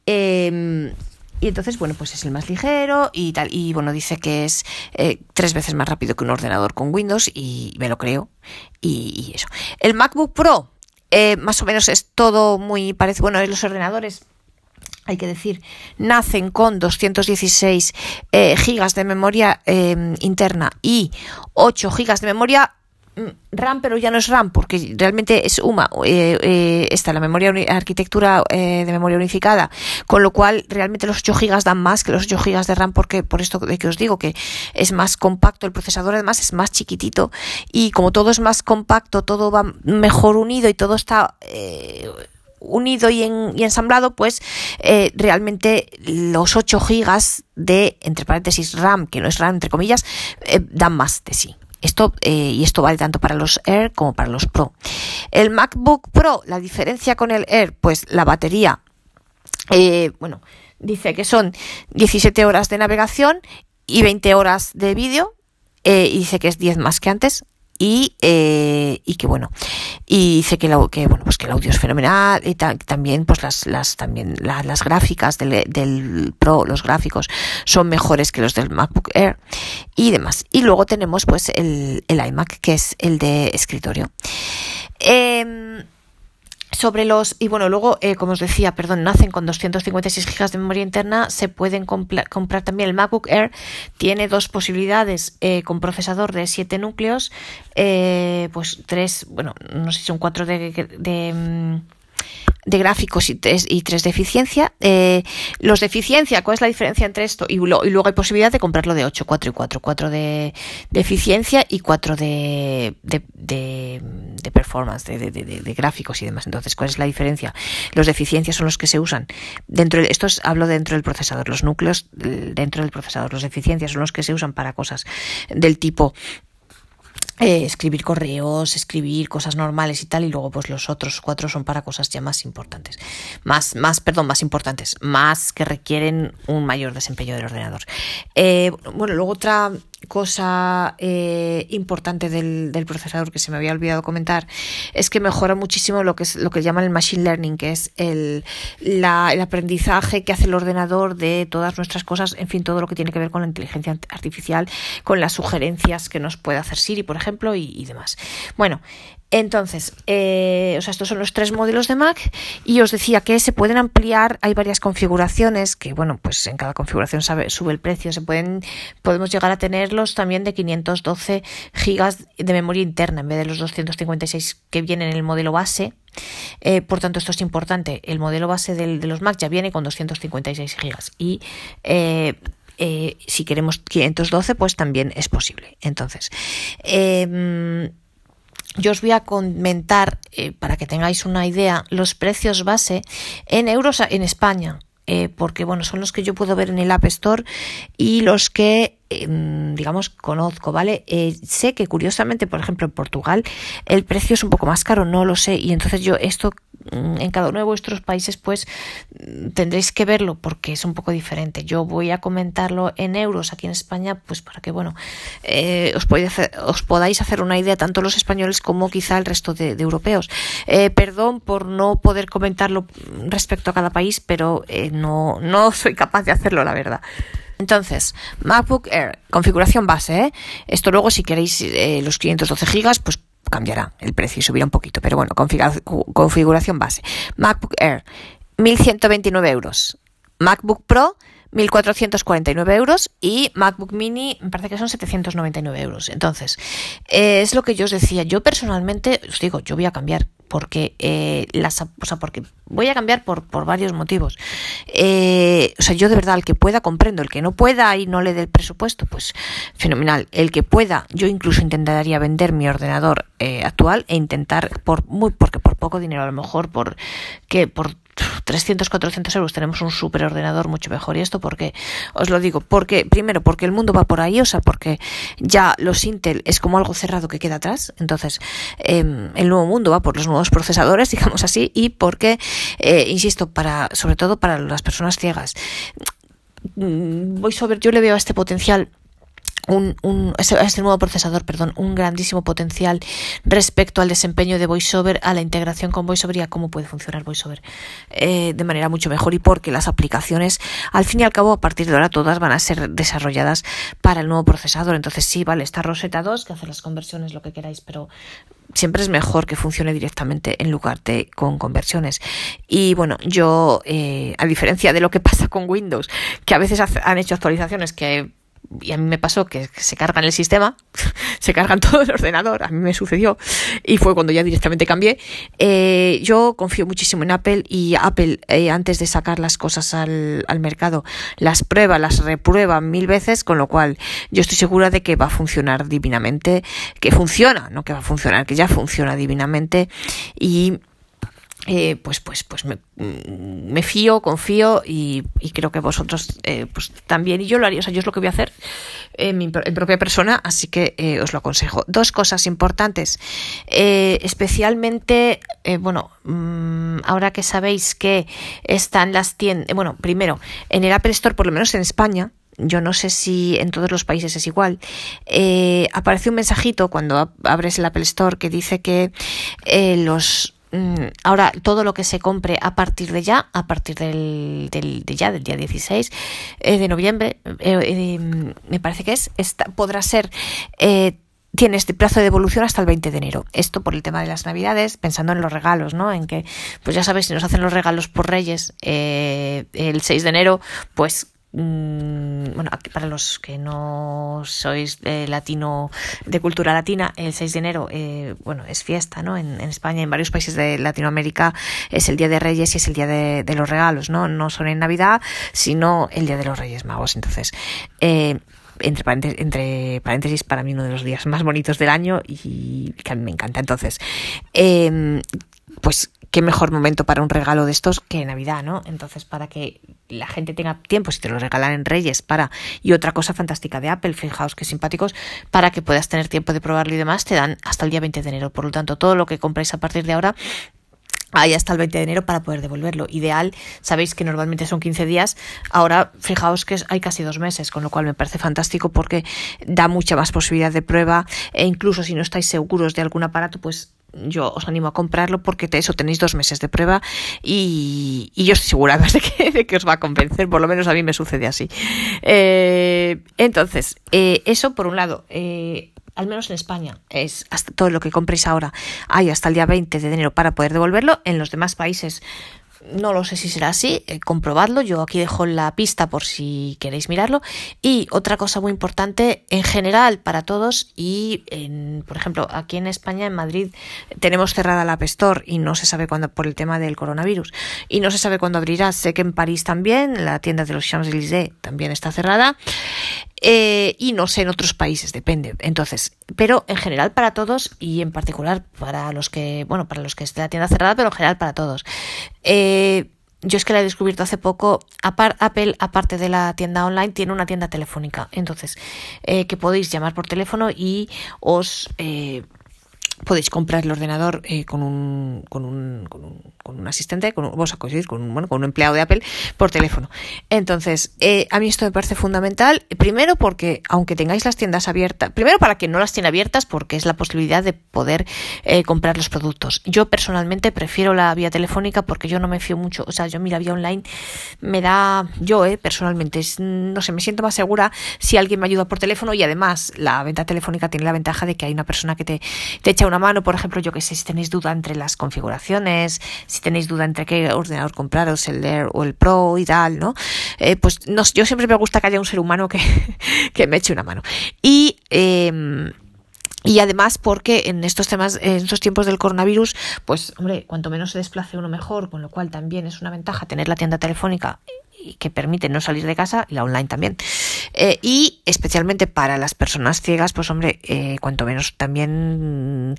[0.08, 0.93] Eh,
[1.41, 3.49] y entonces, bueno, pues es el más ligero y tal.
[3.51, 7.32] Y bueno, dice que es eh, tres veces más rápido que un ordenador con Windows
[7.34, 8.30] y me lo creo.
[8.80, 9.47] Y, eso.
[9.80, 10.71] El MacBook Pro,
[11.10, 13.23] eh, más o menos es todo muy parecido.
[13.23, 14.25] Bueno, los ordenadores
[15.06, 15.63] hay que decir,
[15.97, 17.93] nacen con 216
[18.32, 21.12] eh, gigas de memoria interna y
[21.54, 22.75] 8 gigas de memoria
[23.52, 27.54] RAM, pero ya no es RAM, porque realmente es UMA, eh, eh, está la memoria
[27.67, 29.69] arquitectura eh, de memoria unificada,
[30.08, 32.93] con lo cual realmente los 8 GB dan más que los 8 GB de RAM,
[32.93, 34.34] porque por esto de que os digo que
[34.74, 37.32] es más compacto, el procesador además es más chiquitito,
[37.71, 41.36] y como todo es más compacto, todo va mejor unido y todo está
[42.60, 44.41] unido y, ensamblado, pues
[45.15, 50.06] realmente los 8 GB de, entre paréntesis, RAM, que no es RAM, entre comillas,
[50.71, 51.56] dan más de sí.
[51.82, 54.74] Esto, eh, y esto vale tanto para los Air como para los Pro.
[55.32, 58.82] El MacBook Pro, la diferencia con el Air, pues la batería,
[59.72, 60.41] eh, bueno,
[60.80, 61.54] dice que son
[61.91, 63.39] 17 horas de navegación
[63.88, 65.34] y 20 horas de vídeo.
[65.84, 67.44] Eh, y dice que es 10 más que antes
[67.82, 69.50] y, eh, y que bueno
[70.06, 73.96] y dice que, bueno pues que el audio es fenomenal y también pues las las
[73.96, 77.28] también las gráficas del, del, Pro los gráficos
[77.65, 79.38] son mejores que los del MacBook Air
[79.96, 80.46] y demás.
[80.52, 84.12] Y luego tenemos pues el, el iMac que es el de escritorio.
[85.00, 85.84] Eh,
[86.82, 90.58] sobre los, y bueno, luego, eh, como os decía, perdón, nacen con 256 GB de
[90.58, 92.89] memoria interna, se pueden comprar también.
[92.89, 93.52] El MacBook Air,
[94.00, 97.32] tiene dos posibilidades eh, con procesador de 7 núcleos,
[97.76, 101.82] eh, pues tres, bueno, no sé si son cuatro de, de mm,
[102.65, 104.74] de gráficos y tres, y tres de eficiencia.
[104.80, 105.24] Eh,
[105.60, 107.45] los de eficiencia, ¿cuál es la diferencia entre esto?
[107.47, 109.80] Y, luego hay posibilidad de comprarlo de 8, 4 y 4.
[109.80, 110.54] 4 de,
[110.89, 116.45] de eficiencia y 4 de, de, de, performance, de, gráficos y demás.
[116.45, 117.54] Entonces, ¿cuál es la diferencia?
[117.93, 119.28] Los de eficiencia son los que se usan
[119.67, 123.34] dentro de, esto hablo dentro del procesador, los núcleos dentro del procesador.
[123.34, 125.06] Los de eficiencia son los que se usan para cosas
[125.50, 126.13] del tipo
[127.41, 131.63] eh, escribir correos, escribir cosas normales y tal, y luego pues los otros cuatro son
[131.63, 132.97] para cosas ya más importantes,
[133.43, 137.82] más, más, perdón, más importantes, más que requieren un mayor desempeño del ordenador.
[138.36, 139.71] Eh, bueno, luego otra
[140.12, 144.45] cosa eh, importante del, procesador que se me había olvidado comentar
[144.93, 147.93] es que mejora muchísimo lo que es lo que llaman el machine learning, que es
[147.95, 148.43] el,
[148.82, 152.95] el aprendizaje que hace el ordenador de todas nuestras cosas, en fin, todo lo que
[152.95, 154.67] tiene que ver con la inteligencia artificial,
[155.06, 158.17] con las sugerencias que nos puede hacer Siri, por ejemplo, y demás.
[158.58, 158.82] Bueno,
[159.32, 162.20] entonces, eh, o sea, estos son los tres modelos de Mac
[162.65, 166.74] y os decía que se pueden ampliar, hay varias configuraciones que, bueno, pues en cada
[166.74, 168.62] configuración sube el precio, se pueden,
[169.02, 173.58] podemos llegar a tenerlos también de 512 gigas de memoria interna en vez de los
[173.60, 175.94] 256 que vienen en el modelo base.
[176.60, 178.02] Eh, por tanto, esto es importante.
[178.04, 181.39] El modelo base de los Mac ya viene con 256 gigas y
[181.84, 182.36] eh,
[183.28, 185.78] si queremos 512, pues también es posible.
[185.80, 186.32] Entonces,
[186.84, 187.91] eh,
[188.77, 193.01] yo os voy a comentar, eh, para que tengáis una idea, los precios base
[193.45, 194.79] en euros en España.
[195.07, 197.43] Eh, porque bueno, son los que yo puedo ver en el App Store
[197.97, 201.04] y los que Em, digamos, conozco, ¿vale?
[201.06, 203.43] Eh, sé que curiosamente, por ejemplo, en Portugal
[203.86, 206.52] el precio es un poco más caro, no lo sé, y entonces yo esto
[206.93, 208.67] mm, en cada uno de vuestros países pues
[209.19, 211.65] mm, tendréis que verlo porque es un poco diferente.
[211.65, 214.95] Yo voy a comentarlo en euros aquí en España pues para que bueno
[215.43, 216.08] eh, os,
[216.65, 220.30] os podáis hacer una idea tanto los españoles como quizá el resto de, europeos.
[220.67, 222.86] Eh, perdón por no poder comentarlo
[223.28, 227.02] respecto a cada país, pero no, no soy capaz de hacerlo, la verdad.
[227.62, 230.34] Entonces, MacBook Air, configuración base, ¿eh?
[230.65, 233.19] Esto luego si queréis eh, los 512 gigas, pues
[233.52, 237.04] cambiará el precio y subirá un poquito, pero bueno, configuración base.
[237.38, 238.04] MacBook Air,
[238.58, 240.00] 1129 euros.
[240.39, 241.17] MacBook Pro,
[241.54, 246.10] 1.449 euros y MacBook Mini me parece que son 799 euros.
[246.10, 246.58] Entonces,
[247.08, 248.24] eh, es lo que yo os decía.
[248.24, 252.90] Yo personalmente, os digo, yo voy a cambiar porque eh, las, o sea, porque voy
[252.90, 254.38] a cambiar por, por varios motivos.
[254.88, 258.06] Eh, o sea, yo de verdad, el que pueda comprendo, el que no pueda y
[258.06, 259.32] no le dé el presupuesto, pues
[259.76, 260.28] fenomenal.
[260.34, 265.32] El que pueda, yo incluso intentaría vender mi ordenador eh, actual e intentar por muy,
[265.32, 266.98] porque por poco dinero, a lo mejor por
[267.48, 267.96] que por
[268.43, 271.17] 300, 400 euros tenemos un super ordenador mucho mejor.
[271.17, 271.74] ¿Y esto porque
[272.13, 275.00] Os lo digo, porque primero porque el mundo va por ahí, o sea, porque
[275.39, 278.39] ya los Intel es como algo cerrado que queda atrás, entonces
[278.80, 282.39] em, el nuevo mundo va por los nuevos procesadores, digamos así, y porque,
[282.80, 285.54] eh, insisto, para sobre todo para las personas ciegas,
[286.76, 288.89] mm, sobre, yo le veo a este potencial
[289.67, 293.00] un, este, nuevo procesador, perdón, un grandísimo potencial
[293.45, 297.24] respecto al desempeño de VoiceOver, a la integración con VoiceOver y a cómo puede funcionar
[297.24, 297.62] VoiceOver
[298.10, 300.60] eh, de manera mucho mejor y porque las aplicaciones,
[300.91, 303.63] al fin y al cabo, a partir de ahora todas van a ser desarrolladas
[304.02, 304.95] para el nuevo procesador.
[304.95, 308.10] Entonces sí, vale, está Rosetta 2, que hace las conversiones, lo que queráis, pero
[308.74, 312.21] siempre es mejor que funcione directamente en lugar de con conversiones.
[312.67, 316.10] Y bueno, yo, eh, a diferencia de lo que pasa con Windows,
[316.45, 318.32] que a veces han hecho actualizaciones que
[318.82, 320.78] y a mí me pasó que se cargan el sistema,
[321.39, 323.38] se cargan todo el ordenador, a mí me sucedió,
[323.84, 325.19] y fue cuando ya directamente cambié.
[325.60, 330.45] Eh, yo confío muchísimo en Apple y Apple, eh, antes de sacar las cosas al,
[330.47, 331.04] al mercado,
[331.38, 333.97] las prueba, las reprueba mil veces, con lo cual
[334.32, 336.63] yo estoy segura de que va a funcionar divinamente,
[337.00, 339.89] que funciona, no que va a funcionar, que ya funciona divinamente
[340.39, 340.80] y
[341.67, 346.65] eh, pues, pues, pues me, mm, me, fío, confío y, y creo que vosotros eh,
[346.65, 347.80] pues también y yo lo haría.
[347.80, 348.52] O sea, yo es lo que voy a hacer
[349.13, 351.84] en mi en propia persona, así que eh, os lo aconsejo.
[351.88, 353.19] Dos cosas importantes,
[353.67, 358.28] eh, especialmente, eh, bueno, mmm, ahora que sabéis que
[358.63, 362.82] están las tiendas, bueno, primero, en el Apple Store, por lo menos en España, yo
[362.82, 364.80] no sé si en todos los países es igual,
[365.93, 369.12] aparece un mensajito cuando abres el Apple Store que dice que
[369.65, 370.54] eh, los
[371.23, 375.15] ahora todo lo que se compre a partir de ya, a partir del, del de
[375.15, 376.12] ya, del día 16
[376.60, 380.29] eh, de noviembre, eh, eh, me parece que es, esta, podrá ser
[381.55, 383.45] tiene este plazo de devolución hasta el 20 de enero.
[383.53, 386.12] Esto por el tema de las navidades, pensando en los regalos, ¿no?
[386.12, 386.45] En que,
[386.84, 390.62] pues ya sabes, si nos hacen los regalos por Reyes eh, el 6 de enero,
[390.95, 395.92] pues Mm, bueno, aquí para los que no sois eh, latino,
[396.26, 399.38] de cultura latina, el 6 de enero, eh, bueno, es fiesta, ¿no?
[399.38, 401.54] En, en, España en varios países de Latinoamérica
[401.90, 404.28] es el Día de Reyes y es el Día de, los Regalos, ¿no?
[404.30, 407.16] No son en Navidad, sino el Día de los Reyes Magos.
[407.16, 407.52] Entonces,
[408.00, 408.40] eh,
[408.80, 413.16] entre paréntesis, para mí uno de los días más bonitos del año y que a
[413.16, 413.60] mí me encanta.
[413.60, 414.00] Entonces,
[414.54, 415.51] pues
[416.32, 418.82] qué mejor momento para un regalo de estos que Navidad, ¿no?
[418.86, 422.50] Entonces, para que la gente tenga tiempo, si te lo regalan en Reyes, para.
[422.82, 425.13] Y otra cosa fantástica de Apple, fijaos que simpáticos,
[425.52, 428.22] para que puedas tener tiempo de probarlo y demás, te dan hasta el día 20
[428.22, 428.50] de enero.
[428.50, 430.36] Por lo tanto, todo lo que compréis a partir de ahora
[431.34, 433.08] hay hasta el 20 de enero para poder devolverlo.
[433.10, 435.38] Ideal, sabéis que normalmente son 15 días,
[435.70, 439.24] ahora fijaos que hay casi dos meses, con lo cual me parece fantástico porque
[439.65, 443.60] da mucha más posibilidad de prueba e incluso si no estáis seguros de algún aparato,
[443.60, 447.02] pues yo os animo a comprarlo porque de eso tenéis dos meses de prueba
[447.41, 450.67] y, y yo estoy segura de que, de que, os va a convencer, por lo
[450.67, 451.69] menos a mí me sucede así.
[452.21, 455.26] Eh, entonces, eh, eso por un lado.
[455.30, 458.74] Eh, al menos en España, es hasta todo lo que compréis ahora,
[459.08, 461.21] hay hasta el día 20 de enero para poder devolverlo.
[461.24, 462.21] En los demás países
[462.94, 464.82] no lo sé si será así, eh, comprobadlo.
[464.82, 467.41] Yo aquí dejo la pista por si queréis mirarlo.
[467.82, 472.88] Y otra cosa muy importante, en general, para todos, y en, por ejemplo, aquí en
[472.88, 473.74] España, en Madrid,
[474.20, 477.54] tenemos cerrada la App Store y no se sabe cuándo por el tema del coronavirus.
[477.88, 478.91] Y no se sabe cuándo abrirá.
[478.91, 482.58] Sé que en París también, la tienda de los Champs-Élysées también está cerrada.
[483.41, 485.56] Eh, y no sé en otros países, depende.
[485.60, 490.15] Entonces, pero en general para todos y en particular para los que, bueno, para los
[490.15, 491.84] que esté la tienda cerrada, pero en general para todos.
[492.43, 493.10] Eh,
[493.43, 494.80] yo es que la he descubierto hace poco.
[495.01, 498.30] Apple, aparte de la tienda online, tiene una tienda telefónica.
[498.32, 498.77] Entonces,
[499.23, 502.43] eh, que podéis llamar por teléfono y os eh,
[503.23, 507.45] podéis comprar el ordenador eh, con, un, con, un, con, un, con un asistente, con
[507.45, 509.21] un, vos conseguir con un, bueno, con un empleado de Apple
[509.57, 510.10] por teléfono.
[510.49, 512.84] Entonces, eh, a mí esto me parece fundamental.
[512.97, 516.95] Primero porque, aunque tengáis las tiendas abiertas, primero para que no las tiene abiertas, porque
[516.95, 518.25] es la posibilidad de poder
[518.63, 519.81] eh, comprar los productos.
[519.86, 523.03] Yo personalmente prefiero la vía telefónica porque yo no me fío mucho.
[523.07, 524.03] O sea, yo mi la vía online
[524.62, 528.65] me da, yo eh, personalmente, es, no sé, me siento más segura si alguien me
[528.65, 531.84] ayuda por teléfono y además la venta telefónica tiene la ventaja de que hay una
[531.84, 532.41] persona que te,
[532.81, 536.21] te echa una mano, por ejemplo, yo que sé, si tenéis duda entre las configuraciones,
[536.47, 540.13] si tenéis duda entre qué ordenador compraros, el Air o el Pro y tal, ¿no?
[540.58, 542.80] Eh, pues no, yo siempre me gusta que haya un ser humano que,
[543.54, 544.21] que me eche una mano.
[544.62, 545.91] Y eh,
[546.63, 551.12] y además porque en estos temas, en estos tiempos del coronavirus, pues hombre, cuanto menos
[551.12, 554.60] se desplace uno mejor, con lo cual también es una ventaja tener la tienda telefónica
[555.20, 557.18] que permite no salir de casa y la online también.
[557.74, 562.96] Eh, y especialmente para las personas ciegas, pues hombre, eh, cuanto menos también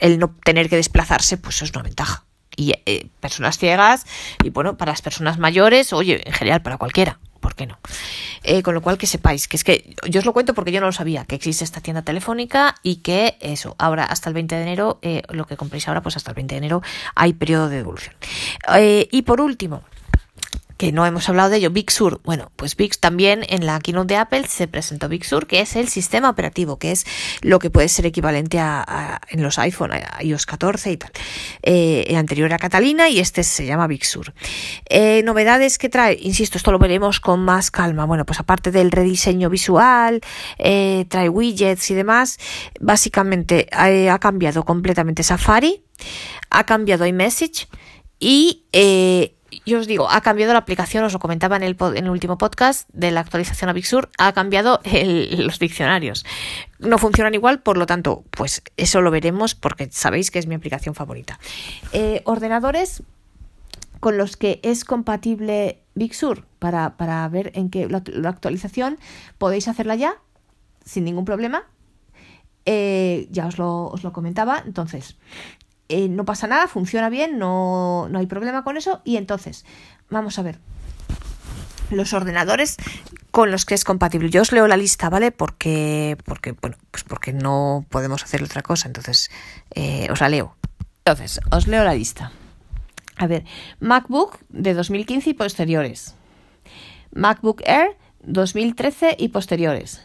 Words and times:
el 0.00 0.18
no 0.18 0.34
tener 0.44 0.68
que 0.68 0.76
desplazarse, 0.76 1.36
pues 1.36 1.62
es 1.62 1.70
una 1.70 1.82
ventaja. 1.82 2.24
Y 2.56 2.74
eh, 2.86 3.06
personas 3.20 3.56
ciegas 3.56 4.04
y 4.42 4.50
bueno, 4.50 4.76
para 4.76 4.90
las 4.90 5.02
personas 5.02 5.38
mayores, 5.38 5.92
oye, 5.92 6.22
en 6.26 6.32
general 6.32 6.62
para 6.62 6.76
cualquiera. 6.76 7.18
¿por 7.38 7.54
qué 7.54 7.66
no? 7.66 7.78
Con 8.64 8.74
lo 8.74 8.82
cual 8.82 8.98
que 8.98 9.06
sepáis, 9.06 9.46
que 9.46 9.56
es 9.56 9.62
que 9.62 9.94
yo 10.08 10.18
os 10.18 10.26
lo 10.26 10.32
cuento 10.32 10.54
porque 10.54 10.72
yo 10.72 10.80
no 10.80 10.86
lo 10.86 10.92
sabía, 10.92 11.24
que 11.24 11.36
existe 11.36 11.62
esta 11.62 11.80
tienda 11.80 12.02
telefónica 12.02 12.74
y 12.82 12.96
que 12.96 13.38
eso, 13.40 13.76
ahora 13.78 14.04
hasta 14.04 14.28
el 14.28 14.34
20 14.34 14.56
de 14.56 14.62
enero, 14.62 15.00
lo 15.30 15.46
que 15.46 15.56
compréis 15.56 15.86
ahora, 15.86 16.02
pues 16.02 16.16
hasta 16.16 16.32
el 16.32 16.34
20 16.34 16.56
de 16.56 16.58
enero 16.58 16.82
hay 17.14 17.34
periodo 17.34 17.68
de 17.68 17.76
devolución. 17.76 18.16
Y 19.12 19.22
por 19.22 19.40
último, 19.40 19.84
que 20.78 20.92
no 20.92 21.04
hemos 21.04 21.28
hablado 21.28 21.50
de 21.50 21.58
ello, 21.58 21.70
Big 21.70 21.90
Sur. 21.90 22.20
Bueno, 22.24 22.50
pues 22.56 22.76
Big 22.76 22.96
también 22.96 23.44
en 23.48 23.66
la 23.66 23.78
keynote 23.80 24.14
de 24.14 24.16
Apple 24.16 24.46
se 24.46 24.68
presentó 24.68 25.08
Big 25.08 25.24
Sur, 25.24 25.46
que 25.46 25.60
es 25.60 25.76
el 25.76 25.88
sistema 25.88 26.30
operativo, 26.30 26.78
que 26.78 26.92
es 26.92 27.04
lo 27.42 27.58
que 27.58 27.68
puede 27.68 27.88
ser 27.88 28.06
equivalente 28.06 28.60
a, 28.60 28.84
a 28.86 29.20
en 29.28 29.42
los 29.42 29.58
iPhone, 29.58 29.92
a 29.92 30.22
iOS 30.22 30.46
14 30.46 30.92
y 30.92 30.96
tal. 30.96 31.10
Eh, 31.62 32.14
anterior 32.16 32.52
a 32.52 32.58
Catalina 32.58 33.08
y 33.08 33.18
este 33.18 33.42
se 33.42 33.66
llama 33.66 33.88
Big 33.88 34.04
Sur. 34.04 34.32
Eh, 34.88 35.22
novedades 35.24 35.78
que 35.78 35.88
trae, 35.88 36.16
insisto, 36.20 36.58
esto 36.58 36.70
lo 36.72 36.78
veremos 36.78 37.20
con 37.20 37.40
más 37.40 37.70
calma. 37.70 38.04
Bueno, 38.04 38.24
pues 38.24 38.38
aparte 38.38 38.70
del 38.70 38.92
rediseño 38.92 39.50
visual, 39.50 40.20
eh, 40.58 41.06
trae 41.08 41.28
widgets 41.28 41.90
y 41.90 41.94
demás, 41.94 42.38
básicamente 42.80 43.68
eh, 43.72 44.10
ha 44.10 44.18
cambiado 44.20 44.64
completamente 44.64 45.24
Safari, 45.24 45.82
ha 46.50 46.64
cambiado 46.64 47.04
iMessage 47.04 47.68
y 48.20 48.64
eh, 48.72 49.37
yo 49.64 49.78
os 49.78 49.86
digo, 49.86 50.10
ha 50.10 50.20
cambiado 50.20 50.52
la 50.52 50.60
aplicación, 50.60 51.04
os 51.04 51.12
lo 51.12 51.18
comentaba 51.18 51.56
en 51.56 51.62
el, 51.62 52.10
último 52.10 52.38
podcast 52.38 52.88
de 52.92 53.10
la 53.10 53.20
actualización 53.20 53.70
a 53.70 53.72
Big 53.72 53.86
Sur, 53.86 54.10
ha 54.18 54.32
cambiado 54.32 54.80
los 54.84 55.58
diccionarios. 55.58 56.24
No 56.78 56.98
funcionan 56.98 57.34
igual, 57.34 57.60
por 57.60 57.78
lo 57.78 57.86
tanto, 57.86 58.24
pues 58.30 58.62
eso 58.76 59.00
lo 59.00 59.10
veremos 59.10 59.54
porque 59.54 59.88
sabéis 59.90 60.30
que 60.30 60.38
es 60.38 60.46
mi 60.46 60.54
aplicación 60.54 60.94
favorita. 60.94 61.38
Eh, 61.92 62.22
ordenadores 62.24 63.02
con 64.00 64.16
los 64.16 64.36
que 64.36 64.60
es 64.62 64.84
compatible 64.84 65.80
Big 65.94 66.14
Sur 66.14 66.44
para, 66.58 66.96
para 66.96 67.28
ver 67.28 67.50
en 67.54 67.70
qué 67.70 67.88
la, 67.88 68.28
actualización 68.28 68.98
podéis 69.38 69.66
hacerla 69.68 69.96
ya 69.96 70.16
sin 70.84 71.04
ningún 71.04 71.24
problema. 71.24 71.64
Eh, 72.64 73.28
ya 73.30 73.46
os 73.46 73.56
lo, 73.56 73.86
os 73.86 74.04
lo 74.04 74.12
comentaba. 74.12 74.62
Entonces, 74.64 75.16
eh, 75.88 76.08
no 76.08 76.24
pasa 76.24 76.46
nada, 76.46 76.68
funciona 76.68 77.08
bien, 77.08 77.38
no, 77.38 78.08
no 78.10 78.18
hay 78.18 78.26
problema 78.26 78.64
con 78.64 78.76
eso. 78.76 79.00
Y 79.04 79.16
entonces, 79.16 79.64
vamos 80.10 80.38
a 80.38 80.42
ver 80.42 80.58
los 81.90 82.12
ordenadores 82.12 82.76
con 83.30 83.50
los 83.50 83.64
que 83.64 83.74
es 83.74 83.84
compatible. 83.84 84.30
Yo 84.30 84.42
os 84.42 84.52
leo 84.52 84.66
la 84.68 84.76
lista, 84.76 85.08
¿vale? 85.10 85.32
Porque, 85.32 86.16
porque, 86.24 86.52
bueno, 86.52 86.76
pues 86.90 87.04
porque 87.04 87.32
no 87.32 87.86
podemos 87.88 88.22
hacer 88.22 88.42
otra 88.42 88.62
cosa. 88.62 88.88
Entonces, 88.88 89.30
eh, 89.74 90.08
os 90.10 90.20
la 90.20 90.28
leo. 90.28 90.56
Entonces, 91.04 91.40
os 91.50 91.66
leo 91.66 91.84
la 91.84 91.94
lista. 91.94 92.32
A 93.16 93.26
ver, 93.26 93.44
MacBook 93.80 94.38
de 94.48 94.74
2015 94.74 95.30
y 95.30 95.34
posteriores. 95.34 96.14
MacBook 97.12 97.62
Air 97.64 97.96
2013 98.22 99.16
y 99.18 99.28
posteriores. 99.28 100.02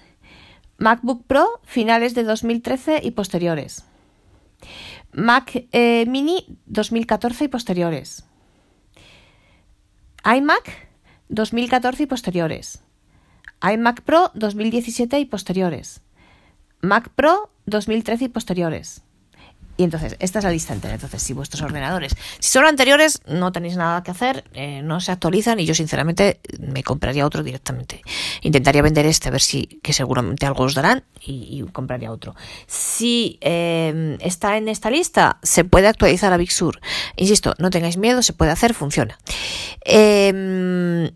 MacBook 0.78 1.26
Pro 1.28 1.48
finales 1.64 2.16
de 2.16 2.24
2013 2.24 3.02
y 3.04 3.12
posteriores. 3.12 3.86
Mac 5.14 5.68
eh, 5.72 6.06
Mini 6.08 6.58
2014 6.66 7.46
y 7.46 7.48
posteriores. 7.48 8.26
iMac 10.26 10.90
2014 11.30 12.04
y 12.04 12.06
posteriores. 12.08 12.84
iMac 13.62 14.02
Pro 14.02 14.32
2017 14.34 15.20
y 15.20 15.26
posteriores. 15.26 16.02
Mac 16.82 17.10
Pro 17.10 17.52
2013 17.66 18.26
y 18.26 18.30
posteriores. 18.30 19.04
Y 19.76 19.84
entonces, 19.84 20.16
esta 20.20 20.40
es 20.40 20.46
la 20.46 20.52
lista 20.52 20.74
entera. 20.74 20.94
Entonces, 20.94 21.22
si 21.22 21.34
vuestros 21.34 21.62
ordenadores, 21.64 22.16
si 22.40 22.52
son 22.52 22.66
anteriores, 22.66 23.22
no 23.26 23.52
tenéis 23.52 23.76
nada 23.76 24.04
que 24.04 24.12
hacer, 24.12 24.44
eh, 24.54 24.82
no 24.84 25.00
se 25.00 25.12
actualizan 25.12 25.60
y 25.60 25.66
yo 25.66 25.74
sinceramente 25.74 26.40
me 26.60 26.84
compraría 26.84 27.26
otro 27.26 27.42
directamente. 27.42 28.02
Intentaría 28.42 28.82
vender 28.82 29.06
este 29.06 29.30
a 29.30 29.32
ver 29.32 29.42
si, 29.42 29.80
que 29.82 29.94
seguramente 29.94 30.46
algo 30.46 30.64
os 30.64 30.76
darán 30.76 31.04
y, 31.26 31.64
compraría 31.72 32.12
otro. 32.12 32.36
Si 32.68 33.40
eh, 33.42 34.18
está 34.20 34.58
en 34.58 34.68
esta 34.68 34.92
lista, 34.92 35.40
se 35.42 35.64
puede 35.64 35.88
actualizar 35.88 36.32
a 36.34 36.38
Big 36.38 36.52
Sur. 36.52 36.80
Insisto, 37.16 37.56
no 37.58 37.70
tengáis 37.70 37.98
miedo, 37.98 38.22
se 38.22 38.34
puede 38.34 38.52
hacer, 38.52 38.74
funciona. 38.74 39.18
Eh, 39.86 41.12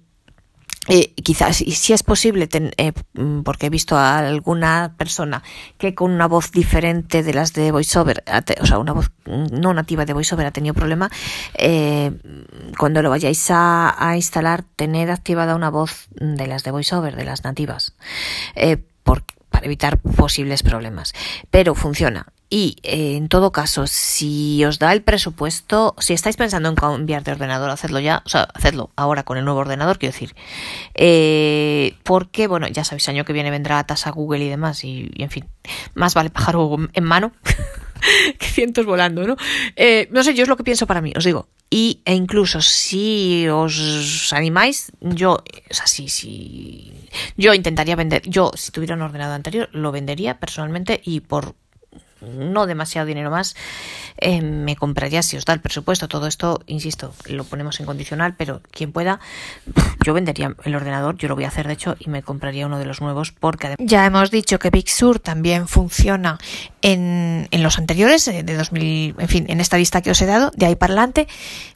eh, 0.87 1.13
quizás, 1.15 1.61
y 1.61 1.71
si 1.73 1.91
es 1.91 2.01
posible, 2.01 2.47
eh, 2.51 2.93
mm, 3.13 3.41
porque 3.41 3.65
he 3.65 3.69
visto 3.69 3.97
a 3.97 4.19
alguna 4.19 4.95
persona 4.97 5.43
que 5.77 5.93
con 5.93 6.11
una 6.11 6.27
voz 6.27 6.51
diferente 6.51 7.23
de 7.23 7.33
las 7.33 7.53
de 7.53 7.71
VoiceOver, 7.71 8.23
o 8.61 8.65
sea, 8.65 8.79
una 8.79 8.93
voz 8.93 9.11
no 9.25 9.73
nativa 9.73 10.05
de 10.05 10.13
VoiceOver 10.13 10.45
ha 10.45 10.51
tenido 10.51 10.73
problema, 10.73 11.09
eh, 11.55 12.11
cuando 12.77 13.01
lo 13.01 13.09
vayáis 13.09 13.47
a, 13.49 14.13
instalar, 14.15 14.63
tened 14.75 15.09
activada 15.09 15.55
una 15.55 15.69
voz 15.69 16.07
de 16.11 16.47
las 16.47 16.63
de 16.63 16.71
VoiceOver, 16.71 17.15
de 17.15 17.25
las 17.25 17.43
nativas, 17.43 17.93
para 19.03 19.65
evitar 19.65 19.99
posibles 19.99 20.63
problemas. 20.63 21.13
Pero 21.49 21.75
funciona. 21.75 22.27
Y 22.49 22.77
eh, 22.83 23.17
en 23.17 23.27
todo 23.27 23.51
caso, 23.51 23.87
si 23.87 24.63
os 24.63 24.79
da 24.79 24.93
el 24.93 25.01
presupuesto, 25.01 25.95
si 25.99 26.13
estáis 26.13 26.37
pensando 26.37 26.69
en 26.69 26.75
cambiar 26.75 27.23
de 27.23 27.33
ordenador, 27.33 27.69
hacedlo 27.69 27.99
ya, 27.99 28.23
o 28.25 28.29
sea, 28.29 28.43
hacedlo 28.53 28.89
ahora 28.95 29.23
con 29.23 29.37
el 29.37 29.43
nuevo 29.43 29.59
ordenador, 29.59 29.99
quiero 29.99 30.13
decir. 30.13 30.33
Eh, 30.93 31.95
porque, 32.03 32.47
bueno, 32.47 32.67
ya 32.69 32.85
sabéis, 32.85 33.09
año 33.09 33.25
que 33.25 33.33
viene 33.33 33.51
vendrá 33.51 33.83
tasa 33.85 34.11
Google 34.11 34.45
y 34.45 34.49
demás, 34.49 34.85
y, 34.85 35.11
en 35.17 35.29
fin, 35.29 35.45
más 35.93 36.13
vale 36.13 36.29
pájaro 36.29 36.77
en 36.93 37.03
mano 37.03 37.33
que 38.39 38.45
cientos 38.45 38.85
volando, 38.85 39.27
¿no? 39.27 39.35
Eh, 39.75 40.07
no 40.11 40.23
sé, 40.23 40.33
yo 40.33 40.43
es 40.43 40.49
lo 40.49 40.55
que 40.55 40.63
pienso 40.63 40.87
para 40.87 41.01
mí, 41.01 41.11
os 41.17 41.25
digo. 41.25 41.49
Y, 41.69 42.01
e 42.05 42.13
incluso 42.13 42.61
si 42.61 43.45
os 43.49 44.31
animáis, 44.31 44.93
yo, 45.01 45.33
o 45.33 45.73
sea, 45.73 45.85
si, 45.85 46.07
si, 46.07 46.93
yo 47.35 47.53
intentaría 47.53 47.97
vender, 47.97 48.21
yo 48.25 48.51
si 48.55 48.71
tuviera 48.71 48.95
un 48.95 49.01
ordenador 49.01 49.35
anterior, 49.35 49.67
lo 49.73 49.91
vendería 49.91 50.39
personalmente 50.39 51.01
y 51.03 51.19
por 51.19 51.55
no 52.27 52.65
demasiado 52.65 53.07
dinero 53.07 53.31
más, 53.31 53.55
eh, 54.17 54.41
me 54.41 54.75
compraría 54.75 55.21
si 55.21 55.37
os 55.37 55.45
da 55.45 55.53
el 55.53 55.61
presupuesto. 55.61 56.07
Todo 56.07 56.27
esto, 56.27 56.61
insisto, 56.67 57.13
lo 57.27 57.43
ponemos 57.43 57.79
en 57.79 57.85
condicional, 57.85 58.35
pero 58.35 58.61
quien 58.71 58.91
pueda, 58.91 59.19
yo 60.05 60.13
vendería 60.13 60.55
el 60.63 60.75
ordenador, 60.75 61.17
yo 61.17 61.27
lo 61.27 61.35
voy 61.35 61.45
a 61.45 61.49
hacer 61.49 61.67
de 61.67 61.73
hecho 61.73 61.95
y 61.99 62.09
me 62.09 62.23
compraría 62.23 62.65
uno 62.65 62.79
de 62.79 62.85
los 62.85 63.01
nuevos 63.01 63.31
porque 63.31 63.75
ya 63.79 64.05
hemos 64.05 64.31
dicho 64.31 64.59
que 64.59 64.69
Big 64.69 64.89
Sur 64.89 65.19
también 65.19 65.67
funciona 65.67 66.37
en, 66.81 67.47
en 67.51 67.63
los 67.63 67.77
anteriores, 67.77 68.27
eh, 68.27 68.43
de 68.43 68.55
2000, 68.55 69.15
en 69.17 69.27
fin, 69.27 69.45
en 69.49 69.59
esta 69.59 69.77
lista 69.77 70.01
que 70.01 70.11
os 70.11 70.21
he 70.21 70.25
dado, 70.25 70.51
de 70.55 70.65
ahí 70.65 70.75
para 70.75 70.93
adelante, 70.93 71.27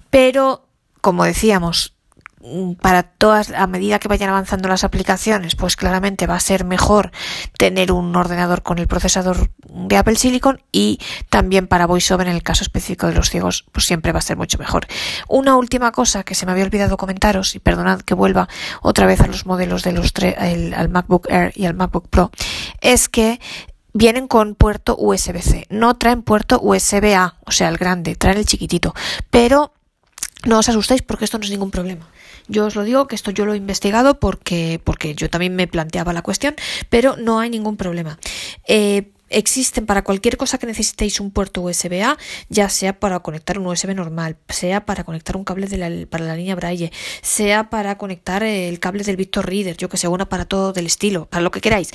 pero 0.10 0.66
como 1.02 1.24
decíamos, 1.24 1.96
para 2.82 3.04
todas, 3.04 3.52
a 3.52 3.68
medida 3.68 4.00
que 4.00 4.08
vayan 4.08 4.30
avanzando 4.30 4.68
las 4.68 4.84
aplicaciones, 4.84 5.56
pues 5.56 5.76
claramente 5.76 6.28
va 6.28 6.36
a 6.36 6.40
ser 6.40 6.66
mejor 6.66 7.12
tener 7.58 7.92
un 7.92 8.16
ordenador 8.16 8.64
con 8.64 8.80
el 8.80 8.88
procesador 8.88 9.52
de 9.68 9.98
Apple 9.98 10.16
Silicon 10.16 10.62
y 10.72 11.00
también 11.30 11.68
para 11.68 11.86
VoiceOver 11.86 12.28
en 12.28 12.36
el 12.36 12.44
caso 12.44 12.64
específico 12.64 13.08
de 13.08 13.14
los 13.14 13.30
ciegos, 13.30 13.66
pues 13.72 13.86
siempre 13.86 14.12
va 14.12 14.20
a 14.20 14.24
ser 14.24 14.38
mucho 14.38 14.58
mejor. 14.58 14.88
Una 15.28 15.56
última 15.56 15.92
cosa 15.92 16.24
que 16.24 16.36
se 16.36 16.46
me 16.46 16.52
había 16.52 16.66
olvidado 16.66 16.98
comentaros, 16.98 17.56
y 17.56 17.60
perdonad 17.60 18.02
que 18.02 18.14
vuelva 18.14 18.50
otra 18.82 19.06
vez 19.06 19.22
a 19.22 19.28
los 19.28 19.46
modelos 19.46 19.84
de 19.84 19.92
los 19.92 20.14
tres, 20.14 20.36
al 20.38 20.90
MacBook 20.90 21.28
Air 21.30 21.54
y 21.56 21.66
al 21.66 21.76
MacBook 21.76 22.08
Pro, 22.10 22.32
es 22.82 23.10
que 23.10 23.40
vienen 23.94 24.28
con 24.28 24.56
puerto 24.56 24.96
USB-C, 24.98 25.68
no 25.70 25.98
traen 25.98 26.24
puerto 26.24 26.60
USB-A, 26.62 27.36
o 27.46 27.52
sea, 27.52 27.70
el 27.70 27.78
grande, 27.78 28.16
traen 28.16 28.38
el 28.38 28.46
chiquitito, 28.46 28.94
pero 29.30 29.74
no 30.46 30.60
os 30.60 30.70
asustéis 30.70 31.02
porque 31.02 31.26
esto 31.26 31.38
no 31.38 31.44
es 31.44 31.52
ningún 31.52 31.72
problema. 31.72 32.08
Yo 32.48 32.66
os 32.66 32.76
lo 32.76 32.84
digo 32.84 33.08
que 33.08 33.16
esto 33.16 33.32
yo 33.32 33.46
lo 33.46 33.54
he 33.54 33.58
investigado 33.58 34.20
porque, 34.20 34.82
porque 34.84 35.16
yo 35.16 35.30
también 35.30 35.56
me 35.56 35.68
planteaba 35.68 36.14
la 36.14 36.22
cuestión, 36.22 36.56
pero 36.90 37.16
no 37.18 37.40
hay 37.40 37.50
ningún 37.50 37.78
problema. 37.78 38.18
Eh, 38.68 39.12
existen 39.32 39.86
para 39.86 40.04
cualquier 40.04 40.38
cosa 40.38 40.58
que 40.58 40.68
necesitéis 40.68 41.20
un 41.20 41.32
puerto 41.32 41.62
USB-A, 41.62 42.18
ya 42.50 42.70
sea 42.70 43.00
para 43.00 43.20
conectar 43.20 43.58
un 43.58 43.68
USB 43.68 43.96
normal, 43.96 44.38
sea 44.50 44.86
para 44.86 45.04
conectar 45.04 45.38
un 45.38 45.44
cable 45.44 45.68
de 45.68 46.08
para 46.08 46.26
la 46.26 46.36
línea 46.36 46.56
Braille, 46.56 46.92
sea 47.22 47.70
para 47.70 47.98
conectar 47.98 48.44
el 48.44 48.80
cable 48.80 49.04
del 49.04 49.18
Victor 49.18 49.48
Reader, 49.48 49.78
yo 49.78 49.90
que 49.90 49.98
sé, 49.98 50.08
un 50.08 50.22
aparato 50.22 50.74
del 50.74 50.86
estilo, 50.86 51.26
para 51.26 51.42
lo 51.42 51.52
que 51.52 51.62
queráis, 51.62 51.92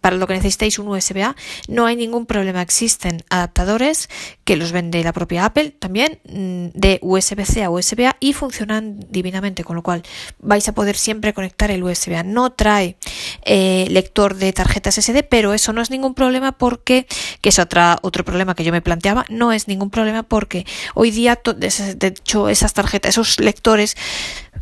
para 0.00 0.16
lo 0.16 0.26
que 0.26 0.34
necesitéis 0.34 0.78
un 0.78 0.88
USB-A, 0.88 1.36
no 1.68 1.86
hay 1.86 1.96
ningún 1.96 2.26
problema. 2.26 2.62
Existen 2.62 3.22
adaptadores 3.30 4.08
que 4.44 4.56
los 4.56 4.72
vende 4.72 5.02
la 5.02 5.12
propia 5.12 5.44
Apple 5.44 5.70
también 5.78 6.20
mm, 6.24 6.78
de 6.78 6.98
USB-C 7.02 7.62
a 7.62 7.70
USB-A 7.70 8.16
y 8.20 8.32
funcionan 8.32 9.00
divinamente, 9.10 9.64
con 9.64 9.76
lo 9.76 9.82
cual 9.82 10.02
vais 10.38 10.68
a 10.68 10.72
poder 10.72 10.96
siempre 10.96 11.32
conectar 11.34 11.70
el 11.70 11.82
USB-A. 11.82 12.22
No 12.22 12.52
trae 12.52 12.96
eh, 13.44 13.86
lector 13.90 14.36
de 14.36 14.52
tarjetas 14.52 14.96
SD, 14.96 15.22
pero 15.24 15.54
eso 15.54 15.72
no 15.72 15.82
es 15.82 15.90
ningún 15.90 16.14
problema 16.14 16.43
porque, 16.52 17.06
que 17.40 17.48
es 17.48 17.58
otra, 17.58 17.98
otro 18.02 18.24
problema 18.24 18.54
que 18.54 18.64
yo 18.64 18.72
me 18.72 18.82
planteaba, 18.82 19.24
no 19.28 19.52
es 19.52 19.68
ningún 19.68 19.90
problema 19.90 20.22
porque 20.22 20.66
hoy 20.94 21.10
día, 21.10 21.40
de 21.56 22.06
hecho, 22.06 22.48
esas 22.48 22.72
tarjetas, 22.72 23.10
esos 23.10 23.40
lectores 23.40 23.96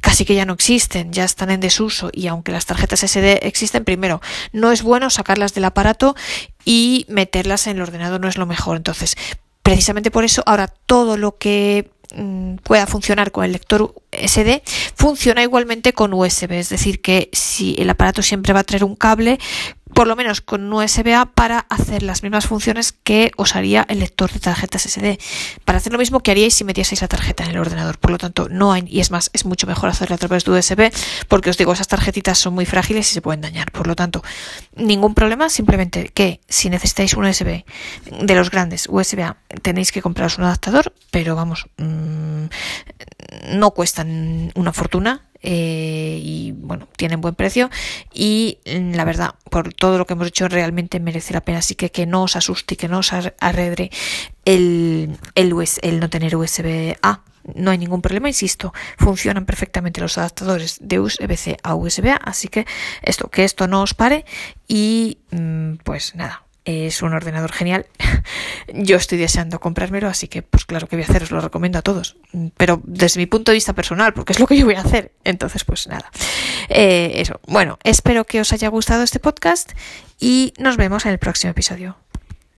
casi 0.00 0.24
que 0.24 0.34
ya 0.34 0.44
no 0.44 0.52
existen, 0.52 1.12
ya 1.12 1.24
están 1.24 1.50
en 1.50 1.60
desuso 1.60 2.10
y 2.12 2.26
aunque 2.26 2.52
las 2.52 2.66
tarjetas 2.66 3.00
SD 3.00 3.46
existen, 3.46 3.84
primero, 3.84 4.20
no 4.52 4.72
es 4.72 4.82
bueno 4.82 5.10
sacarlas 5.10 5.54
del 5.54 5.64
aparato 5.64 6.16
y 6.64 7.06
meterlas 7.08 7.66
en 7.66 7.76
el 7.76 7.82
ordenador, 7.82 8.20
no 8.20 8.28
es 8.28 8.36
lo 8.36 8.46
mejor. 8.46 8.76
Entonces, 8.76 9.16
precisamente 9.62 10.10
por 10.10 10.24
eso, 10.24 10.42
ahora 10.44 10.66
todo 10.66 11.16
lo 11.16 11.38
que 11.38 11.90
mm, 12.14 12.56
pueda 12.56 12.86
funcionar 12.86 13.30
con 13.30 13.44
el 13.44 13.52
lector 13.52 13.94
SD 14.10 14.62
funciona 14.96 15.42
igualmente 15.42 15.92
con 15.92 16.12
USB, 16.12 16.52
es 16.52 16.68
decir, 16.68 17.00
que 17.00 17.30
si 17.32 17.76
el 17.78 17.88
aparato 17.88 18.22
siempre 18.22 18.52
va 18.52 18.60
a 18.60 18.64
traer 18.64 18.84
un 18.84 18.96
cable 18.96 19.38
por 20.02 20.08
lo 20.08 20.16
menos 20.16 20.40
con 20.40 20.72
USB-A 20.72 21.26
para 21.26 21.60
hacer 21.68 22.02
las 22.02 22.24
mismas 22.24 22.48
funciones 22.48 22.90
que 22.90 23.30
os 23.36 23.54
haría 23.54 23.86
el 23.88 24.00
lector 24.00 24.32
de 24.32 24.40
tarjetas 24.40 24.82
SD. 24.82 25.16
Para 25.64 25.78
hacer 25.78 25.92
lo 25.92 25.98
mismo 26.00 26.18
que 26.18 26.32
haríais 26.32 26.54
si 26.54 26.64
metieseis 26.64 27.02
la 27.02 27.06
tarjeta 27.06 27.44
en 27.44 27.50
el 27.50 27.58
ordenador. 27.58 27.98
Por 27.98 28.10
lo 28.10 28.18
tanto, 28.18 28.48
no 28.48 28.72
hay, 28.72 28.82
y 28.88 28.98
es 28.98 29.12
más, 29.12 29.30
es 29.32 29.44
mucho 29.44 29.68
mejor 29.68 29.90
hacerlo 29.90 30.16
a 30.16 30.18
través 30.18 30.44
de 30.44 30.50
USB 30.50 30.92
porque 31.28 31.50
os 31.50 31.56
digo, 31.56 31.72
esas 31.72 31.86
tarjetitas 31.86 32.36
son 32.36 32.52
muy 32.52 32.66
frágiles 32.66 33.08
y 33.12 33.14
se 33.14 33.22
pueden 33.22 33.42
dañar. 33.42 33.70
Por 33.70 33.86
lo 33.86 33.94
tanto, 33.94 34.24
ningún 34.74 35.14
problema, 35.14 35.48
simplemente 35.48 36.08
que 36.08 36.40
si 36.48 36.68
necesitáis 36.68 37.14
un 37.14 37.24
USB 37.24 37.62
de 38.10 38.34
los 38.34 38.50
grandes 38.50 38.88
USB-A, 38.88 39.36
tenéis 39.62 39.92
que 39.92 40.02
compraros 40.02 40.36
un 40.36 40.42
adaptador, 40.42 40.92
pero 41.12 41.36
vamos, 41.36 41.68
mmm, 41.76 42.46
no 43.52 43.70
cuestan 43.70 44.50
una 44.56 44.72
fortuna 44.72 45.28
eh, 45.42 46.20
y 46.22 46.52
bueno, 46.52 46.88
tienen 46.96 47.20
buen 47.20 47.34
precio. 47.34 47.70
Y 48.12 48.58
mm, 48.66 48.94
la 48.94 49.04
verdad, 49.04 49.34
por 49.50 49.72
todo 49.74 49.98
lo 49.98 50.06
que 50.06 50.14
hemos 50.14 50.28
hecho 50.28 50.48
realmente 50.48 51.00
merece 51.00 51.34
la 51.34 51.42
pena, 51.42 51.58
así 51.58 51.74
que 51.74 51.90
que 51.90 52.06
no 52.06 52.22
os 52.22 52.36
asuste 52.36 52.76
que 52.76 52.88
no 52.88 52.98
os 52.98 53.12
arredre 53.12 53.90
el, 54.44 55.18
el, 55.34 55.54
el 55.82 56.00
no 56.00 56.10
tener 56.10 56.36
USB 56.36 56.96
A. 57.02 57.20
No 57.54 57.72
hay 57.72 57.78
ningún 57.78 58.02
problema, 58.02 58.28
insisto, 58.28 58.72
funcionan 58.98 59.46
perfectamente 59.46 60.00
los 60.00 60.16
adaptadores 60.16 60.78
de 60.80 61.00
USB-C 61.00 61.56
a 61.62 61.74
USB-A, 61.74 62.16
así 62.16 62.46
que 62.46 62.66
esto, 63.02 63.28
que 63.28 63.42
esto 63.42 63.66
no 63.66 63.82
os 63.82 63.94
pare 63.94 64.24
y 64.68 65.18
mm, 65.32 65.74
pues 65.82 66.14
nada, 66.14 66.41
es 66.64 67.02
un 67.02 67.12
ordenador 67.12 67.52
genial. 67.52 67.86
Yo 68.72 68.96
estoy 68.96 69.18
deseando 69.18 69.60
comprármelo, 69.60 70.08
así 70.08 70.28
que 70.28 70.42
pues 70.42 70.64
claro 70.64 70.86
que 70.86 70.96
voy 70.96 71.04
a 71.04 71.08
hacer, 71.08 71.22
os 71.24 71.30
lo 71.30 71.40
recomiendo 71.40 71.78
a 71.78 71.82
todos. 71.82 72.16
Pero 72.56 72.80
desde 72.84 73.20
mi 73.20 73.26
punto 73.26 73.50
de 73.50 73.56
vista 73.56 73.72
personal, 73.72 74.14
porque 74.14 74.32
es 74.32 74.40
lo 74.40 74.46
que 74.46 74.56
yo 74.56 74.64
voy 74.64 74.74
a 74.74 74.80
hacer. 74.80 75.12
Entonces, 75.24 75.64
pues 75.64 75.86
nada. 75.86 76.10
Eh, 76.68 77.12
eso. 77.16 77.40
Bueno, 77.46 77.78
espero 77.82 78.24
que 78.24 78.40
os 78.40 78.52
haya 78.52 78.68
gustado 78.68 79.02
este 79.02 79.18
podcast 79.18 79.72
y 80.20 80.54
nos 80.58 80.76
vemos 80.76 81.04
en 81.04 81.12
el 81.12 81.18
próximo 81.18 81.50
episodio. 81.50 81.96